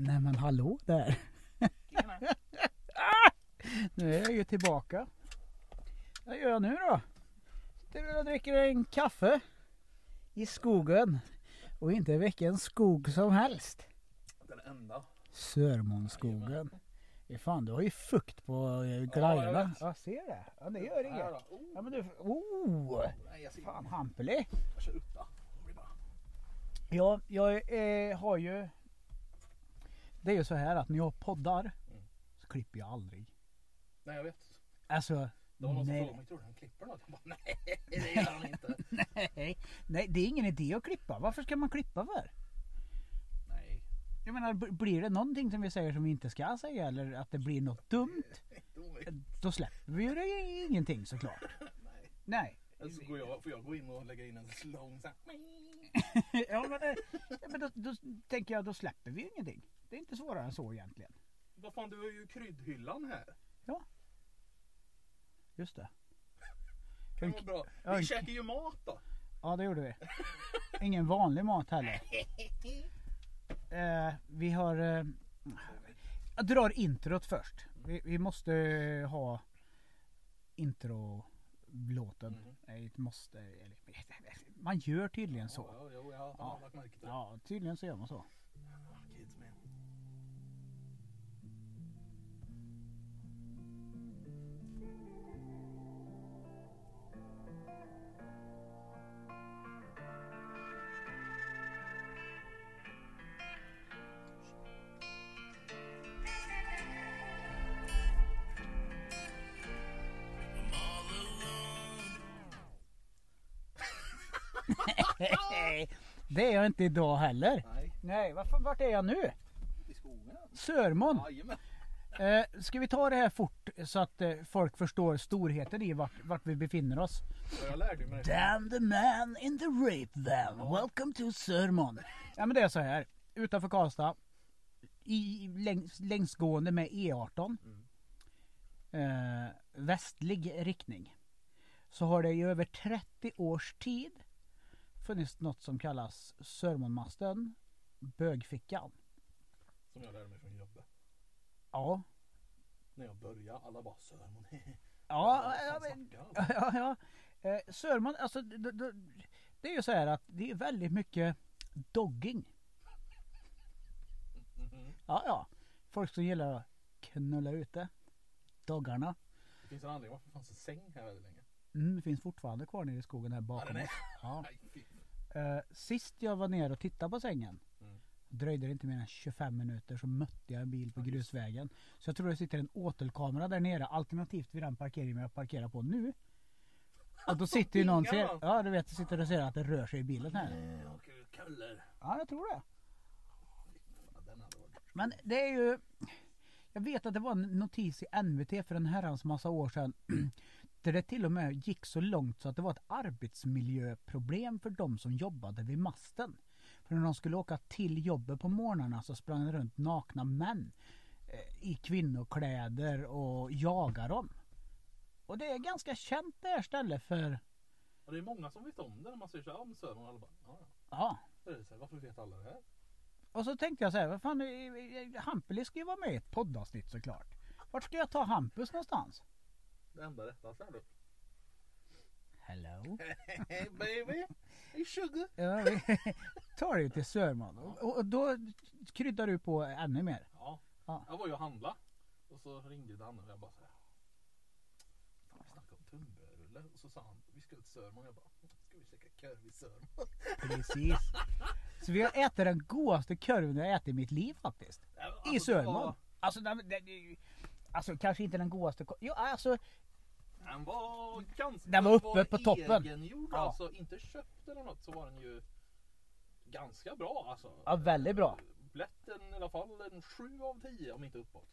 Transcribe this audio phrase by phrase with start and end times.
[0.00, 1.18] Nej men hallå där.
[3.94, 5.06] Nu är jag ju tillbaka.
[6.24, 7.00] Vad gör jag nu då?
[7.86, 9.40] Sitter och dricker en kaffe.
[10.34, 11.18] I skogen.
[11.78, 13.86] Och inte vilken skog som helst.
[14.48, 15.04] Den enda.
[15.32, 16.70] Sörmånsskogen.
[17.26, 19.74] Ja, fan du har ju fukt på eh, Ja, glajjorna.
[19.80, 20.44] jag ser det.
[20.60, 21.26] Ja det gör inget.
[21.50, 23.04] Oh, Ja men du, oh!
[23.30, 24.46] nej, jag ser Fan Hampeli.
[26.90, 27.52] Ja, jag
[28.10, 28.68] eh, har ju...
[30.20, 32.02] Det är ju så här att när jag poddar Mm.
[32.40, 33.26] så klipper jag aldrig.
[34.04, 34.50] Nej jag vet.
[34.86, 35.14] Alltså,
[35.56, 37.00] Det var någon som nej, frågade mig, tror du han klipper något?
[37.06, 38.74] Jag bara, nej det gör han inte.
[39.14, 41.18] nej, nej, det är ingen idé att klippa.
[41.18, 42.30] Varför ska man klippa för?
[43.48, 43.80] nej.
[44.26, 47.30] Jag menar, blir det någonting som vi säger som vi inte ska säga eller att
[47.30, 48.22] det blir något dumt,
[49.42, 50.40] då släpper vi ju det
[50.70, 51.42] ingenting såklart.
[51.60, 52.10] Nej.
[52.24, 52.58] Nej.
[52.80, 55.16] Eller så går jag, får jag gå in och lägga in en slong så här.
[56.48, 56.94] ja, men, eh,
[57.40, 57.94] ja, men då, då
[58.28, 59.62] tänker jag, då släpper vi ingenting.
[59.88, 61.12] Det är inte svårare än så egentligen.
[61.54, 63.34] Vad fan du har ju kryddhyllan här.
[65.56, 65.88] Just det.
[67.20, 67.64] Det var bra.
[67.84, 69.00] Ja, Vi käkar ju mat då.
[69.42, 69.94] Ja, det gjorde vi.
[70.86, 72.00] Ingen vanlig mat heller.
[73.70, 74.76] Eh, vi har...
[74.76, 75.04] Eh,
[76.36, 77.54] jag drar introt först.
[77.86, 78.52] Vi, vi måste
[79.10, 79.40] ha
[80.56, 82.56] introlåten.
[82.94, 83.38] Måste...
[83.38, 85.66] Eller, man gör tydligen så.
[85.78, 86.58] Ja, jag har Ja.
[86.62, 87.06] lagt märke till det.
[87.06, 88.24] Ja, tydligen så gör man så.
[116.28, 117.64] Det är jag inte idag heller.
[117.74, 119.30] Nej, Nej, varför, vart är jag nu?
[119.86, 120.36] i skogen.
[120.54, 121.20] Sörmån.
[121.30, 121.56] Jajamän.
[122.20, 126.12] Eh, ska vi ta det här fort så att eh, folk förstår storheten i vart,
[126.24, 127.12] vart vi befinner oss?
[127.62, 128.22] Ja, Jag lärde mig.
[128.24, 130.72] Damn the man in the rape van.
[130.74, 131.98] Welcome to Sörmån.
[132.36, 133.06] Ja men det är så här.
[133.34, 134.14] Utanför Karlstad.
[135.04, 137.56] I, längs, längsgående med E18.
[138.90, 141.14] Eh, västlig riktning.
[141.90, 144.12] Så har det i över 30 års tid
[145.08, 147.54] funnits något som kallas Sörmånmasten.
[147.98, 148.92] Bögfickan.
[149.92, 150.86] Som jag lärde mig från jobbet.
[151.70, 152.02] Ja.
[152.94, 154.44] När jag började, alla bara Sörmån.
[155.10, 156.08] Ja, ja, men,
[156.48, 156.96] ja, ja.
[157.50, 158.92] Eh, Sörmån, alltså det, det,
[159.60, 161.36] det är ju så här att det är väldigt mycket
[161.72, 162.44] dogging.
[164.56, 164.94] Mhm.
[165.06, 165.46] Ja, ja.
[165.90, 166.64] Folk som gillar att
[167.00, 167.88] knulla ute.
[168.64, 169.14] Doggarna.
[169.62, 171.44] Det finns en anledning varför det fanns en säng här väldigt länge.
[171.74, 173.90] Mm, det finns fortfarande kvar nere i skogen här bakom oss.
[174.22, 174.44] Ja.
[174.74, 174.97] Nej.
[175.38, 177.60] Eh, sist jag var ner och tittade på sängen.
[177.80, 177.98] Mm.
[178.28, 181.68] Dröjde det inte mer än 25 minuter så mötte jag en bil på Ja, grusvägen.
[181.98, 185.68] Så jag tror det sitter en åtelkamera där nere alternativt vid den parkeringen jag parkerar
[185.68, 186.12] på nu.
[187.26, 188.28] Och då sitter ju någon ser.
[188.42, 190.80] Ja du vet, sitter och ser att det rör sig i bilen här.
[192.00, 192.62] Ja jag tror det.
[194.92, 195.78] Men det är ju
[196.72, 199.92] Jag vet att det var en notis i NVT för en herrans massa år sedan
[200.88, 204.70] Där det till och med gick så långt så att det var ett arbetsmiljöproblem för
[204.70, 206.36] de som jobbade vid masten.
[206.84, 210.72] För när de skulle åka till jobbet på morgnarna så sprang det runt nakna män
[211.26, 214.30] eh, i kvinnokläder och jagade dem.
[215.26, 217.38] Och det är ganska känt det här stället för
[218.04, 220.08] Och det är många som vet om det när man säger så här, ja Sörmån,
[220.08, 220.66] alla bara, ja ja.
[220.90, 221.18] Ja.
[221.44, 222.60] Då är det så här, varför vet alla det här?
[223.32, 226.12] Och så tänkte jag så här, vad fan, eh, eh, Hampus ska ju vara med
[226.12, 227.34] i ett poddavsnitt såklart.
[227.70, 229.22] Vart ska jag ta Hampus någonstans?
[229.92, 230.80] Det enda rätta så här då.
[232.38, 232.98] Hello?
[233.48, 234.26] Hey baby,
[234.72, 235.28] hey sugar.
[235.34, 235.80] Ja, vi
[236.58, 238.36] tar det till Sörman och, och då
[238.92, 240.26] kryddar du på ännu mer.
[240.34, 240.58] Ja.
[240.86, 241.04] Ja.
[241.08, 241.76] Jag var ju och handla
[242.28, 243.72] och så ringde Danne och jag bara så här.
[245.30, 248.04] Fan vi snackade om tunnbrödsrulle och så sa han vi ska till Sörmån.
[248.04, 248.24] Jag bara
[248.68, 249.88] ska vi käka korv i Sörmån?
[250.40, 250.98] Precis.
[251.86, 254.86] Så vi har ätit den godaste korven jag ätit i mitt liv faktiskt.
[254.96, 255.74] Alltså, I det Sörmån.
[255.74, 257.16] var- Alltså, den, den, den,
[257.72, 259.58] alltså kanske inte den godaste Jo alltså
[260.44, 262.82] Den var ganska Den var uppe på toppen.
[262.86, 263.38] Egengjord Ja.
[263.38, 265.42] alltså, inte köpt eller något så var den ju
[266.44, 267.52] ganska bra alltså.
[267.64, 268.38] Ja, väldigt bra.
[268.72, 271.48] Lätt en, i alla fall en 7 av 10 om inte uppåt.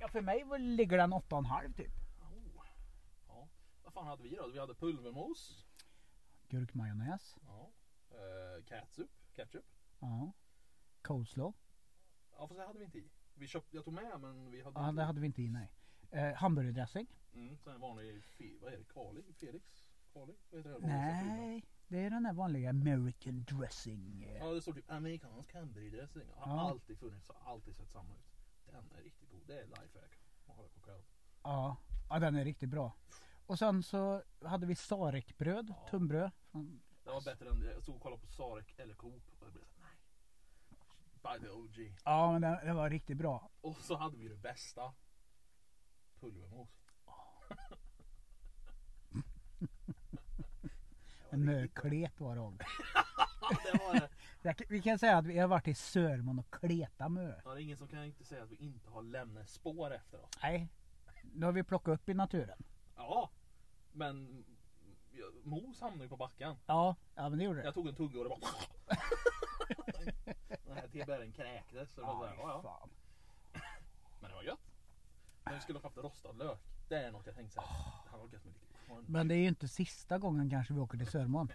[0.00, 1.92] ja, för mig var- ligger den 8,5 typ.
[2.20, 2.64] Oh.
[3.28, 3.48] Ja.
[3.84, 4.46] Vad fan hade vi då?
[4.48, 5.64] Vi hade pulvermos.
[6.48, 7.36] Gurkmajonnäs.
[7.46, 7.70] Ja.
[8.10, 9.10] Eh, catsup.
[9.36, 9.64] Ketchup.
[10.00, 10.32] Ja.
[11.02, 11.52] Coleslaw.
[12.38, 13.10] Ja fast det hade vi inte i.
[13.34, 15.06] Vi köpte, jag tog med men vi hade Ja, inte det i.
[15.06, 15.72] hade vi inte i nej.
[16.10, 17.06] Eh, hamburgerdressing.
[17.34, 18.22] Mm, så en vanlig,
[18.60, 19.22] vad är det, Kali?
[19.40, 19.86] Felix?
[20.12, 20.34] Kali?
[20.50, 20.86] Vad heter det?
[20.86, 21.64] Nej.
[21.88, 24.24] Det är den där vanliga American dressing.
[24.24, 24.36] eh.
[24.36, 26.28] Ja det står typ amerikansk hamburgardressing.
[26.36, 26.60] Har Ja.
[26.70, 28.26] alltid funnits, har alltid sett samma ut.
[28.66, 29.40] Den är riktigt god.
[29.46, 30.18] Det är lifehack.
[30.46, 31.02] Man har det på kväll.
[31.42, 31.76] Ja,
[32.10, 32.96] ja, den är riktigt bra.
[33.46, 35.88] Och sen så hade vi Sarekbröd, Ja.
[35.90, 36.30] tunnbröd.
[36.50, 39.52] från- Det var bättre än, jag stod och kollade på Sarek eller Coop och jag
[39.52, 39.90] blev såhär,
[41.22, 41.38] nej.
[41.38, 41.96] By the OG.
[42.04, 43.50] Ja, men den, den var riktigt bra.
[43.60, 44.94] Och så hade vi det bästa.
[46.20, 46.68] Pulvermos.
[51.30, 52.56] En möklet var de.
[53.64, 54.08] det var det.
[54.42, 57.40] Jag- Vi kan säga att vi har varit i Sörmån och kleta mö.
[57.44, 60.24] Ja, det är ingen som kan inte säga att vi inte har lämnat spår efter
[60.24, 60.30] oss.
[60.42, 60.68] Nej,
[61.34, 62.58] nu har vi plockat upp i naturen.
[62.96, 63.30] Ja,
[63.92, 64.44] men
[65.12, 66.56] ja, mos hamnade ju på backen.
[66.66, 67.64] Ja, ja men det gjorde det.
[67.64, 68.40] Jag tog en tugga och det bara...
[70.64, 71.92] Den här TBR'n kräktes.
[71.94, 72.62] Så det var så här, ja, ja.
[72.62, 72.90] fan.
[74.20, 74.75] Men det var gött.
[75.46, 76.58] Men vi skulle ha haft rostad lök.
[76.88, 77.66] Det är något jag tänkte säga.
[78.04, 79.04] Det hade varit gött med lite korn.
[79.08, 81.48] Men det är ju inte sista gången kanske vi åker till Sörmån.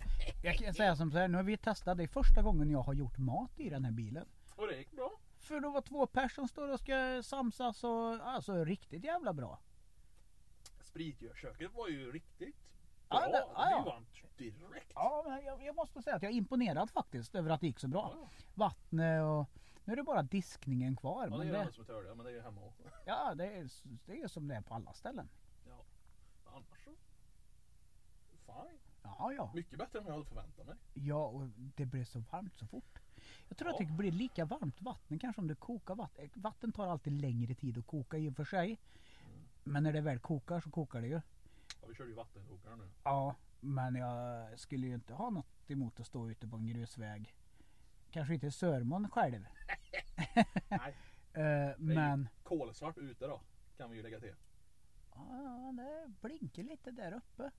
[0.44, 2.82] Jag kan säga som så här, nu har vi testat, det är första gången jag
[2.82, 4.26] har gjort mat i den här bilen.
[4.56, 5.12] Och det gick bra.
[5.40, 9.60] För det var två personer som står och ska samsas och alltså riktigt jävla bra.
[10.82, 12.56] Spritgörköket var ju riktigt
[13.10, 13.26] Ja, bra.
[13.28, 13.84] det- Det, ja, ja.
[13.86, 14.92] varmt direkt.
[14.96, 17.80] Ja, men jag, jag måste säga att jag är imponerad faktiskt över att det gick
[17.80, 18.14] så bra.
[18.22, 19.50] Ja, Vattnet och
[19.86, 21.28] nu är det bara diskningen kvar.
[21.32, 22.84] ja, det är det, som det, men det är ju hemma också.
[23.06, 23.70] ja, det är,
[24.06, 25.30] det är som det är på alla ställen.
[25.68, 25.84] Ja.
[26.46, 26.92] Annars så.
[28.46, 28.80] Fine.
[29.04, 29.52] Ja, ja.
[29.56, 30.76] Mycket bättre än vad jag hade förväntat mig.
[30.94, 33.00] Ja, och det blev så varmt så fort.
[33.48, 33.86] Jag tror att Ja.
[33.86, 36.30] det blir lika varmt vatten kanske om du kokar vatten.
[36.34, 38.80] Vatten tar alltid längre tid att koka i och för sig.
[39.64, 41.22] Men när det väl kokar så kokar det ju.
[41.82, 42.90] Ja, vi körde ju vattenkokare nu.
[43.04, 47.36] Ja, men jag skulle ju inte ha något emot att stå ute på en grusväg.
[48.12, 49.46] Kanske inte i Sörmån själv.
[50.70, 50.96] Nej.
[51.34, 53.42] Eh, men kolsvart ute då.
[53.78, 54.36] Kan vi ju lägga till.
[55.16, 57.52] ja, det blinkar lite där uppe.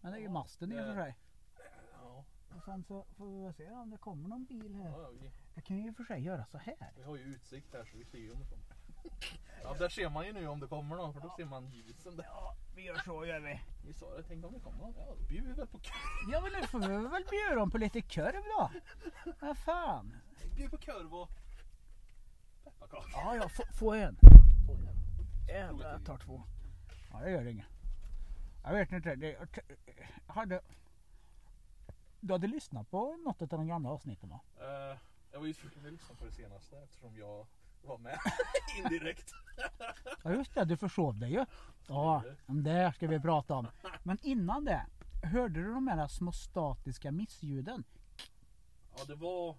[0.00, 1.16] Men det är ju masten i och för sig.
[1.92, 2.24] Ja,
[2.56, 4.90] Och sen så får vi väl se om det kommer någon bil här.
[4.90, 6.92] ja vi, Jag kan ju i och för sig göra så här.
[6.96, 8.66] vi har ju utsikt här så vi ser ju om det kommer.
[9.62, 12.16] Ja, där ser man ju nu om det kommer någon för då ser man ljusen
[12.16, 12.24] där.
[12.24, 13.60] Ja, vi gör så gör vi.
[13.86, 14.94] Vi sa det, tänk om det kommer någon.
[14.96, 16.32] Ja, då bjuder vi väl på korv.
[16.32, 18.70] Ja men nu får vi väl bjuda dem på lite korv då.
[19.40, 20.16] Vad fan.
[20.56, 21.30] Bjud på korv och
[22.64, 23.10] pepparkakor.
[23.12, 24.18] Ja, jag får, får en.
[25.48, 26.42] Jävlar, jag tar två.
[27.12, 27.66] Ja, det gör inget.
[28.64, 29.14] Jag vet inte.
[29.14, 29.30] Det,
[30.26, 30.60] jag hade...
[32.20, 34.40] Du hade lyssnat på något av de gamla avsnitten va?
[34.60, 34.98] Eh,
[35.32, 37.46] jag var ju tvungen att lyssna på det senaste eftersom jag
[37.82, 38.18] var med
[38.78, 39.30] indirekt.
[40.24, 41.44] Ja just det, du försov dig ju.
[41.88, 43.66] Ja, det ska vi prata om.
[44.02, 44.86] Men innan det.
[45.22, 47.84] Hörde du de här små statiska missljuden?
[48.96, 49.56] Ja, det var,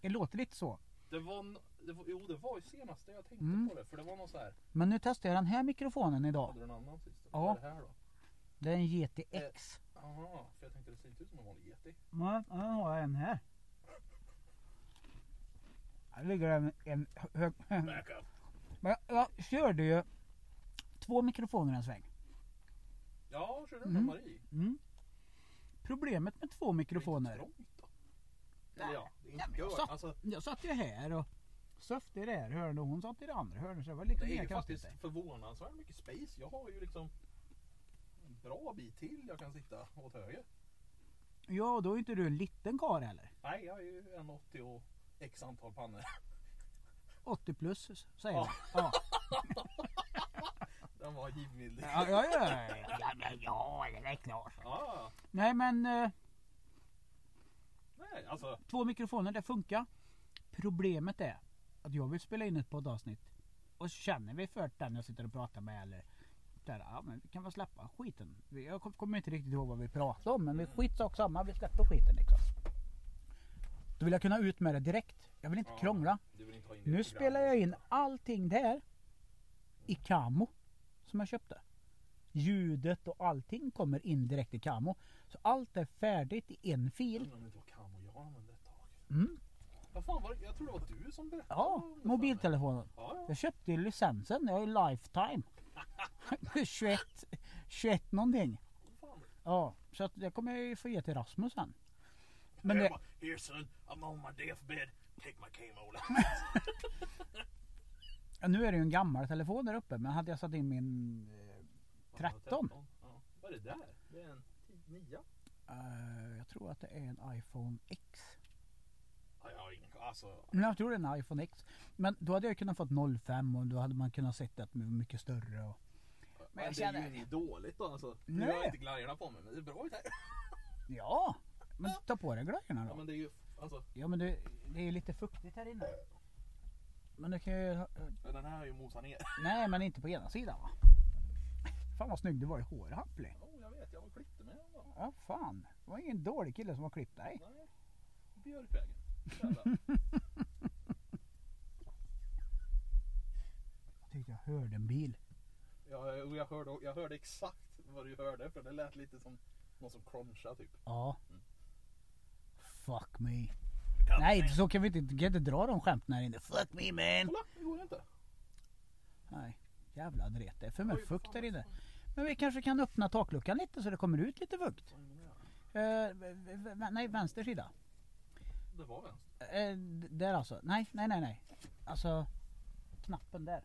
[0.00, 0.78] Det låter lite så.
[1.10, 1.56] det var,
[1.86, 3.68] det var, jo det var ju senaste jag tänkte Mm.
[3.68, 3.84] på det.
[3.84, 6.46] För det var någon så här, Men nu testar jag den här mikrofonen idag.
[6.46, 7.28] hade du en annan sist?
[7.32, 7.40] Ja.
[7.40, 7.88] Vad är det här då?
[8.58, 9.80] Det är en GTX.
[9.94, 11.94] Jaha, för jag tänkte det ser inte ut som en vanlig yeti.
[12.10, 13.38] Nej, nu har jag en här.
[16.10, 17.52] Här ligger en, en hög...
[17.68, 18.24] Backup.
[18.80, 20.02] Men jag körde ju
[20.98, 22.02] två mikrofoner en sväng.
[23.30, 24.06] Ja, kör du Mm.
[24.06, 24.40] Marie?
[24.52, 24.78] Mm.
[25.82, 27.30] Problemet med två Det är mikrofoner.
[27.32, 27.88] inte trångt då.
[28.82, 31.26] Eller ja, det är inte jag satt- Alltså, Jag satt ju här och
[31.78, 33.84] söfte i det här hörnet och hon satt i det andra hörnet.
[33.84, 36.40] Så det var lite det är ju faktiskt förvånansvärt mycket space.
[36.40, 37.08] Jag har ju liksom
[38.28, 40.42] en bra bit till jag kan sitta åt höger.
[41.46, 43.30] Ja, då är inte du en liten karl heller.
[43.42, 44.82] Nej, jag är ju 1,80 och
[45.20, 46.02] x antal pannor.
[47.24, 48.48] 80 plus säger Ja.
[48.74, 48.92] ja.
[49.56, 49.64] ja.
[50.98, 51.80] Den var givmild.
[51.80, 52.76] Ja, ja, ja, ja,
[53.40, 54.52] ja, ja, det är klart.
[54.64, 56.10] Ja, Nej men eh,
[57.96, 58.58] nej alltså.
[58.70, 59.86] två mikrofoner, det funkar.
[60.50, 61.38] Problemet är
[61.82, 63.20] att jag vill spela in ett poddavsnitt.
[63.78, 66.04] Och känner vi för den jag sitter och pratar med eller
[66.64, 68.36] där, ja men vi kan väl släppa skiten.
[68.48, 71.42] Vi- Jag kom- kommer inte riktigt ihåg vad vi pratade om men vi skitsak samma,
[71.42, 72.38] vi släpper skiten liksom.
[74.00, 75.30] Då vill jag kunna ut med det direkt.
[75.40, 76.18] Jag vill inte krångla.
[76.32, 78.80] Vill inte Nu spelar jag in allting där
[79.86, 80.48] i Camo
[81.06, 81.60] som jag köpte.
[82.32, 84.96] Ljudet och allting kommer in direkt i Camo.
[85.28, 87.22] Så allt är färdigt i en fil.
[87.22, 88.88] Undrar inte var Camo jag använde ett tag.
[89.10, 89.38] Mm.
[89.92, 90.44] Vad fan var det?
[90.44, 91.60] Jag tror det var du som berättade.
[91.60, 92.88] Ja, mobiltelefonen.
[92.96, 93.24] Ja, ja.
[93.28, 95.42] Jag köpte ju licensen, jag har ju lifetime.
[96.64, 97.00] 21,
[97.68, 98.60] 21 någonting.
[99.44, 101.74] Ja, så att det kommer jag ju få ge till Rasmus sen.
[102.62, 104.88] Men det, Here son, I'm on my deathbed.
[105.22, 106.00] Take my K-Mola.
[108.40, 110.68] ja, nu är det ju en gammal telefon där uppe men hade jag satt in
[110.68, 111.20] min
[112.14, 112.70] eh, 13.
[113.02, 113.20] Ja.
[113.42, 113.76] Vad är det där?
[114.08, 114.42] Det är en
[114.86, 115.18] 9?
[115.68, 118.02] eh, jag tror att det är en iPhone X.
[119.42, 121.64] Ja, jag har ingen Alltså, Men jag tror det är en iPhone X.
[121.96, 122.88] Men då hade jag kunnat fått
[123.24, 125.62] 05 och då hade man kunnat sett att det var mycket större.
[125.62, 125.78] Och...
[126.52, 128.16] men jag det är känner- ju inget dåligt då alltså.
[128.26, 130.02] Nu har jag inte glajjorna på mig men det är bra ut här.
[130.88, 131.34] Ja,
[131.80, 132.94] men ta på dig glöjorna Ja då.
[132.96, 135.86] men det är ju, alltså, Ja men det, det är ju lite fuktigt här inne.
[137.16, 137.74] Men du kan ju...
[138.22, 139.18] den här är ju mosad ner.
[139.42, 140.70] Nej men inte på ena sidan va?
[141.98, 143.36] Fan vad snygg du var i håret Hampli.
[143.40, 144.84] Ja jag vet, jag var klippte med den då.
[144.96, 145.66] Ja fan.
[145.84, 147.40] Det var ingen dålig kille som har klippt dig.
[147.40, 147.66] Nej,
[148.34, 148.94] Björkvägen.
[154.02, 155.16] Jag tyckte jag hörde en bil.
[155.90, 159.38] Ja, jag, hörde, jag hörde exakt vad du hörde för det lät lite som
[159.78, 160.70] någon som crunchade typ.
[160.84, 161.16] Ja.
[162.90, 163.46] Fuck me.
[164.20, 166.40] Nej så kan vi inte, kan inte dra de skämten här inne.
[166.40, 167.26] Fuck me man.
[167.26, 168.02] Kolla, det går inte.
[169.28, 169.58] Nej.
[169.94, 170.60] Jävla dret.
[170.60, 171.64] Det är för mycket fukt här inne.
[172.16, 174.94] Men vi kanske kan öppna takluckan lite så det kommer ut lite fukt.
[175.72, 177.70] Eh, nej vänster sida.
[178.76, 179.70] Det var vänster.
[179.70, 179.76] Eh,
[180.10, 180.60] där alltså.
[180.62, 181.42] Nej, nej, nej, nej.
[181.86, 182.26] Alltså
[183.02, 183.62] knappen där.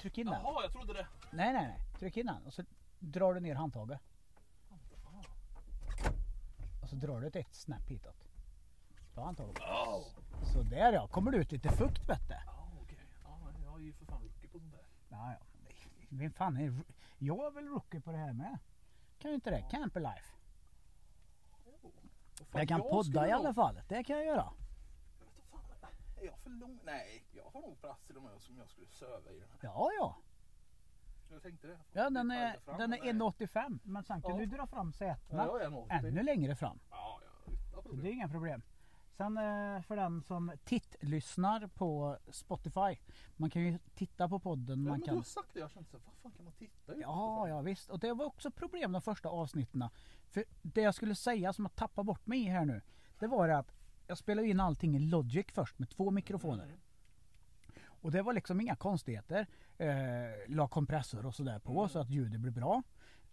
[0.00, 0.34] Tryck in den.
[0.42, 1.06] Jaha, jag trodde det.
[1.32, 1.78] Nej, nej, nej.
[1.98, 2.64] Tryck in den och så
[2.98, 4.00] drar du ner handtaget.
[6.92, 8.24] Så drar du ett snap hitåt.
[9.14, 9.58] Ta handtaget.
[9.58, 10.06] Oh.
[10.52, 12.34] Så där ja, kommer det ut lite fukt vet du.
[12.34, 12.98] Ja, okej.
[13.24, 14.86] Ja, men jag är ju för fan rookie på sånt där.
[15.08, 15.46] Ja, ja.
[16.08, 16.82] Vem fan är
[17.18, 18.58] Jag är väl rookie på det här med.
[19.18, 19.62] Kan ju inte det?
[19.70, 20.36] Camper life.
[21.82, 21.90] Oh.
[22.52, 23.80] Jag kan podda skulle i alla fall.
[23.88, 24.52] Det kan jag göra.
[25.18, 26.80] Jag vet inte fan, är jag för lång?
[26.84, 29.58] Nej, jag har nog plats till och med som jag skulle söva i den här.
[29.62, 30.16] Ja, ja.
[31.32, 31.78] Jag tänkte det.
[31.92, 33.12] Ja, den är, den är men nej.
[33.12, 33.78] 1,85.
[33.82, 34.36] Men sen kan Ja.
[34.38, 36.78] du dra fram Ja, sätena nog ännu längre fram.
[36.90, 37.82] Ja, ja.
[37.82, 38.62] Så det är inga problem.
[39.16, 42.98] Sen eh, för den som tittlyssnar på Spotify.
[43.36, 44.78] Man kan ju titta på podden.
[44.84, 45.16] Ja, Man men du kan...
[45.16, 45.60] har sagt det.
[45.60, 46.96] Jag kände såhär, vad fan kan man titta?
[46.96, 47.90] Ja, ja visst.
[47.90, 49.84] Och det var också problem de första avsnitten.
[50.30, 52.80] För det jag skulle säga som jag tappar bort mig i här nu.
[53.18, 53.72] Det var det att
[54.06, 56.64] jag spelade in allting i Logic först med två mikrofoner.
[56.64, 56.78] Mm.
[58.02, 59.46] Och det var liksom inga konstigheter.
[59.78, 59.88] Eh,
[60.48, 62.82] la kompressor och sådär på så att ljudet blev bra.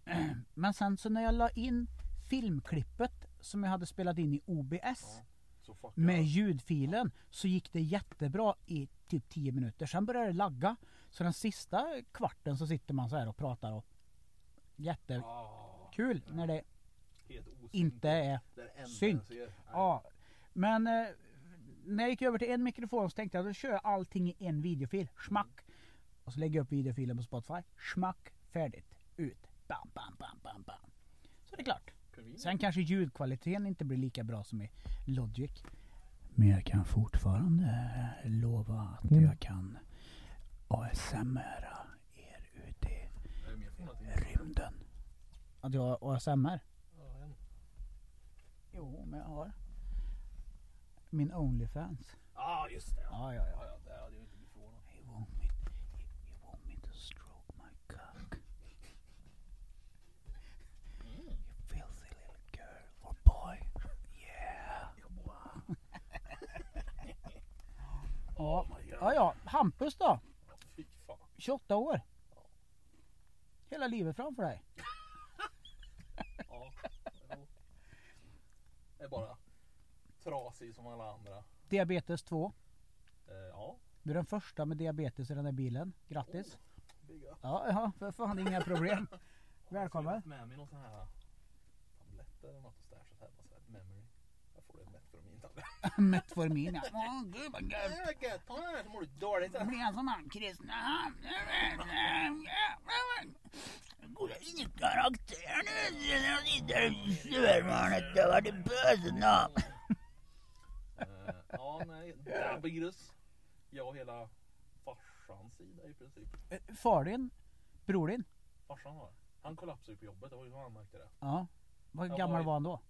[0.54, 1.86] Men sen så när jag la in
[2.28, 5.22] filmklippet som jag hade spelat in i OBS
[5.74, 9.86] fuck med ljudfilen så gick det jättebra i typ 10 minuter.
[9.86, 10.76] Sen började det lagga.
[11.10, 13.86] Så den sista kvarten så sitter man så här och pratar och
[14.76, 16.62] jättekul Ah, när det
[17.72, 18.40] inte är
[18.86, 19.22] synk.
[19.72, 20.04] Ja,
[20.52, 21.06] men eh,
[21.90, 24.36] när jag gick över till en mikrofon så tänkte jag då kör jag allting i
[24.38, 25.08] en videofil.
[25.14, 25.60] Schmack.
[26.24, 27.62] Och så lägger jag upp videofilen på Spotify.
[27.76, 28.28] Schmack.
[28.52, 28.94] Färdigt.
[29.16, 29.46] Ut.
[29.68, 30.90] Bam, bam, bam, bam, bam.
[31.44, 31.90] Så det är klart.
[32.36, 34.70] Sen kanske ljudkvaliteten inte blir lika bra som i
[35.06, 35.50] Logic.
[36.34, 37.90] Men jag kan fortfarande
[38.24, 39.24] lova att Mm.
[39.24, 39.78] jag kan
[40.68, 41.68] ASMR
[42.14, 43.08] er ute i
[43.82, 44.74] att rymden.
[45.60, 46.60] Att jag har ASMR?
[48.74, 49.52] Jo, men jag har.
[51.10, 52.16] Min Onlyfans.
[52.34, 53.02] Ah, just det.
[53.10, 53.64] Ja, ja, Ja, ja.
[53.66, 54.80] ja, det hade jag inte blivit förvånad.
[54.96, 55.50] You want me, you,
[56.28, 58.34] you want me to stroke my cock?
[61.04, 61.32] You
[61.66, 63.58] filthy little girl or boy.
[64.18, 64.88] Yeah.
[68.38, 68.66] Ja,
[69.00, 69.34] ja, ja.
[69.44, 70.04] Hampus då?
[70.48, 71.18] Ja, Fy fan.
[71.36, 72.00] 28 år.
[73.70, 74.62] Hela livet framför dig.
[76.48, 76.72] Ja.
[77.28, 77.36] ja.
[78.98, 79.36] Det är bara
[80.20, 81.44] trasig som alla andra.
[81.68, 82.52] Diabetes 2.
[83.28, 83.76] Eh, ja.
[84.02, 85.92] Du är den första med diabetes i den här bilen.
[86.08, 86.58] Grattis.
[87.08, 87.38] Up.
[87.42, 89.06] Ja, ja, för fan inga problem.
[89.10, 89.18] Jag
[89.78, 90.22] har Välkommen.
[90.24, 91.06] med mig någon sån här
[91.98, 92.98] tabletter eller något här.
[93.20, 94.04] Bara så här memory.
[94.54, 95.98] Jag får det Metformin-tablett.
[95.98, 96.82] Metformin ja.
[96.92, 98.46] Åh gud vad gött.
[98.46, 99.52] Ta den här så mår du dåligt.
[99.52, 101.16] Det blir en sån här Kristinehamn.
[104.20, 106.06] Jag in i karaktär nu?
[106.06, 108.14] Jag sitter i styrmanet.
[108.14, 109.22] Det var det bösen
[111.00, 112.16] Eh, Ja, nej.
[112.16, 113.12] Diabetes.
[113.70, 114.28] Jag och hela
[114.84, 116.28] farsans sida i princip.
[116.82, 117.30] Far din?
[117.86, 118.24] Bror din?
[118.66, 119.12] Farsan har.
[119.42, 120.30] Han kollapsade ju på jobbet.
[120.30, 121.08] Det var ju så han märkte det.
[121.20, 121.46] Ja.
[121.92, 122.80] Vad Jag gammal var han då?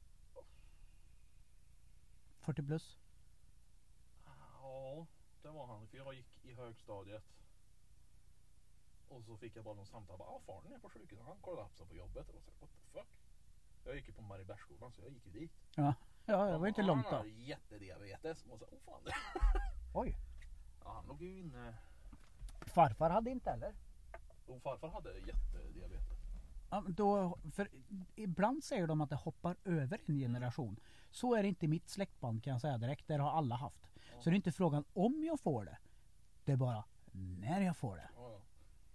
[2.40, 2.98] 40 plus?
[4.62, 5.06] Ja,
[5.42, 5.88] det var han.
[5.88, 7.24] För jag gick i högstadiet.
[9.08, 10.18] Och så fick jag bara någon samtal.
[10.18, 11.26] Bara, ah, faren är på sjukhuset.
[11.26, 12.28] Han kollapsade på jobbet.
[12.28, 13.08] Och så, what the fuck?
[13.84, 15.52] Jag gick ju på Mariebergsskolan så jag gick ju dit.
[15.76, 15.94] Ja.
[16.30, 17.16] Ja, det var inte Ja, långt Han då.
[17.18, 18.44] hade jättediabetes.
[18.50, 19.00] Och så, oh fan.
[19.94, 20.16] Oj.
[20.84, 21.74] Ja, han låg ju inne.
[22.60, 23.74] Farfar hade inte heller.
[24.46, 26.06] Och farfar hade jättediabetes.
[26.70, 27.68] Ja, då, för
[28.14, 30.76] ibland säger de att det hoppar över en generation.
[31.10, 33.08] Så är det inte i mitt släktband kan jag säga direkt.
[33.08, 33.86] Där har alla haft.
[34.20, 35.78] Så det är inte frågan om jag får det.
[36.44, 38.08] Det är bara när jag får det.
[38.16, 38.40] Ja, ja.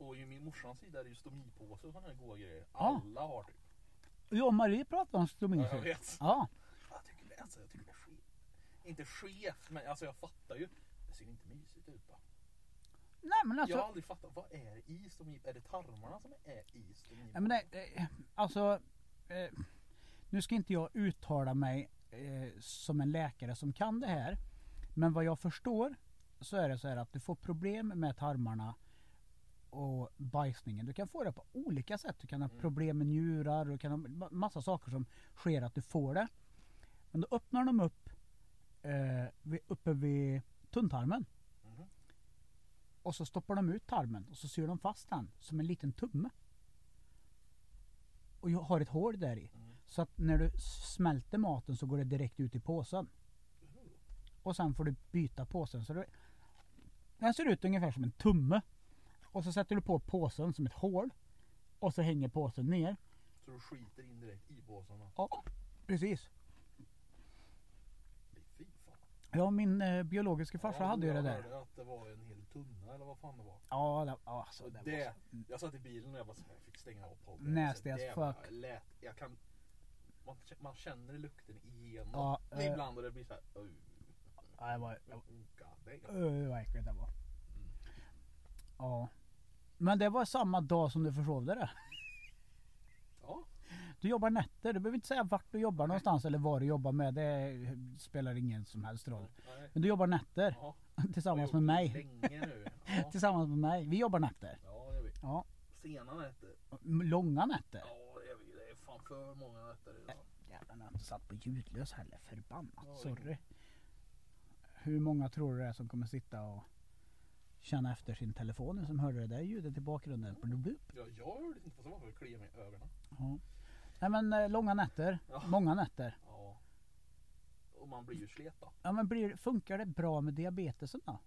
[0.06, 2.66] Och i min morsans sida är det ju stomipåse och sådana här goda grejer.
[2.74, 3.02] Ja.
[3.04, 4.44] Alla har typ.
[4.44, 6.18] Och Marie pratade om Ja, stomi jag vet.
[6.20, 6.48] Ja.
[7.38, 8.26] Jag det, alltså, jag tycker det är skit.
[8.84, 10.68] Inte skevt, men alltså jag fattar ju.
[11.10, 12.18] Det ser inte mysigt ut bara.
[13.22, 13.78] Nej men Jag alltså.
[13.78, 15.46] har aldrig fattat, vad är i stomip?
[15.48, 17.34] Är det tarmarna som är i stomip?
[17.34, 18.80] Nej, men det, eh, alltså.
[19.28, 19.60] Eh,
[20.30, 24.38] nu ska inte jag uttala mig eh, som en läkare som kan det här.
[24.96, 25.96] Men vad jag förstår
[26.42, 28.76] så är det så här att du får problem med tarmarna
[29.70, 30.86] och bajsningen.
[30.86, 32.16] Du kan få det på olika sätt.
[32.20, 32.62] Du kan ha Mm.
[32.62, 33.66] problem med njurar.
[33.66, 36.28] Du kan ha ma- massa saker som sker att du får det.
[37.16, 38.10] Men då öppnar de upp
[38.82, 41.26] eh, uppe vid tunntarmen.
[41.64, 41.88] Mhm.
[43.02, 45.92] Och så stoppar de ut tarmen och så syr de fast den som en liten
[45.92, 46.30] tumme.
[48.40, 49.52] Och jag har ett hål där i.
[49.56, 49.78] Mm.
[49.86, 50.52] Så att när du
[50.96, 53.10] smälter maten så går det direkt ut i påsen.
[54.44, 55.86] Och sen får du byta påsen.
[55.86, 56.06] Så det,
[57.18, 58.62] den ser ut ungefär som en tumme.
[59.24, 61.10] Och så sätter du på påsen som ett hål.
[61.80, 62.96] Och så hänger påsen ner.
[63.46, 64.86] Så du skiter in direkt i då?
[65.16, 65.44] Ja,
[65.88, 66.30] precis.
[69.38, 71.42] Ja, min eh, biologiska farsa Ja, hade ju det där.
[71.42, 73.58] hörde att det var en hel tunna eller vad fan det var.
[73.70, 76.36] Ja, det, ja, alltså, Och det, det, så- jag satt i bilen och jag bara
[76.36, 77.54] så här, jag fick stänga av podden.
[77.54, 78.52] Nasty as var- fuck.
[78.52, 79.38] Lät, jag kan,
[80.26, 82.10] man, man känner lukten igenom.
[82.14, 82.68] Ja, eh.
[82.72, 83.62] Ibland och det blir så här.
[83.62, 83.70] Uh,
[84.60, 85.00] Ja, det var.
[86.10, 87.10] Öh, vad äckligt det var.
[88.78, 89.08] Ja.
[89.78, 91.70] Men det var samma dag som du försov dig det.
[93.22, 93.44] Ja,
[94.02, 94.74] Du jobbar nätter.
[94.74, 97.14] Du behöver inte säga vart du jobbar någonstans eller vad du jobbar med.
[97.14, 97.54] Det
[98.00, 99.28] spelar ingen som helst roll.
[99.58, 99.70] nej.
[99.74, 100.76] Men du jobbar nätter Ja,
[101.14, 101.90] tillsammans med mig.
[101.90, 102.66] Länge nu.
[102.86, 103.88] Ja, Tillsammans med mig.
[103.88, 104.60] Vi jobbar nätter.
[104.64, 105.12] ja det gör vi.
[105.22, 105.46] Ja.
[105.82, 106.50] Sena nätter.
[107.04, 107.80] Långa nätter.
[107.86, 108.52] Ja, det gör vi.
[108.66, 110.16] Det är fan för många nätter idag.
[110.50, 112.20] Jävlar, jag har inte satt på ljudlös heller.
[112.24, 112.74] Förbannat.
[112.88, 113.38] Ja, Sorry.
[114.74, 116.64] Hur många tror du det är som kommer sitta och
[117.62, 120.36] känna efter sin telefon nu som hörde det där ljudet i bakgrunden?
[120.42, 120.48] Ja,
[121.18, 122.88] jag hörde inte vad som var för att klia mig i ögonen.
[123.20, 123.38] Ja.
[124.06, 125.20] Nej men eh, långa nätter.
[125.30, 125.44] Ja.
[125.48, 126.18] Många nätter.
[126.28, 126.58] Ja.
[127.74, 128.72] Och man blir ju slet då.
[128.82, 131.20] Ja men blir, funkar det bra med diabetesen då?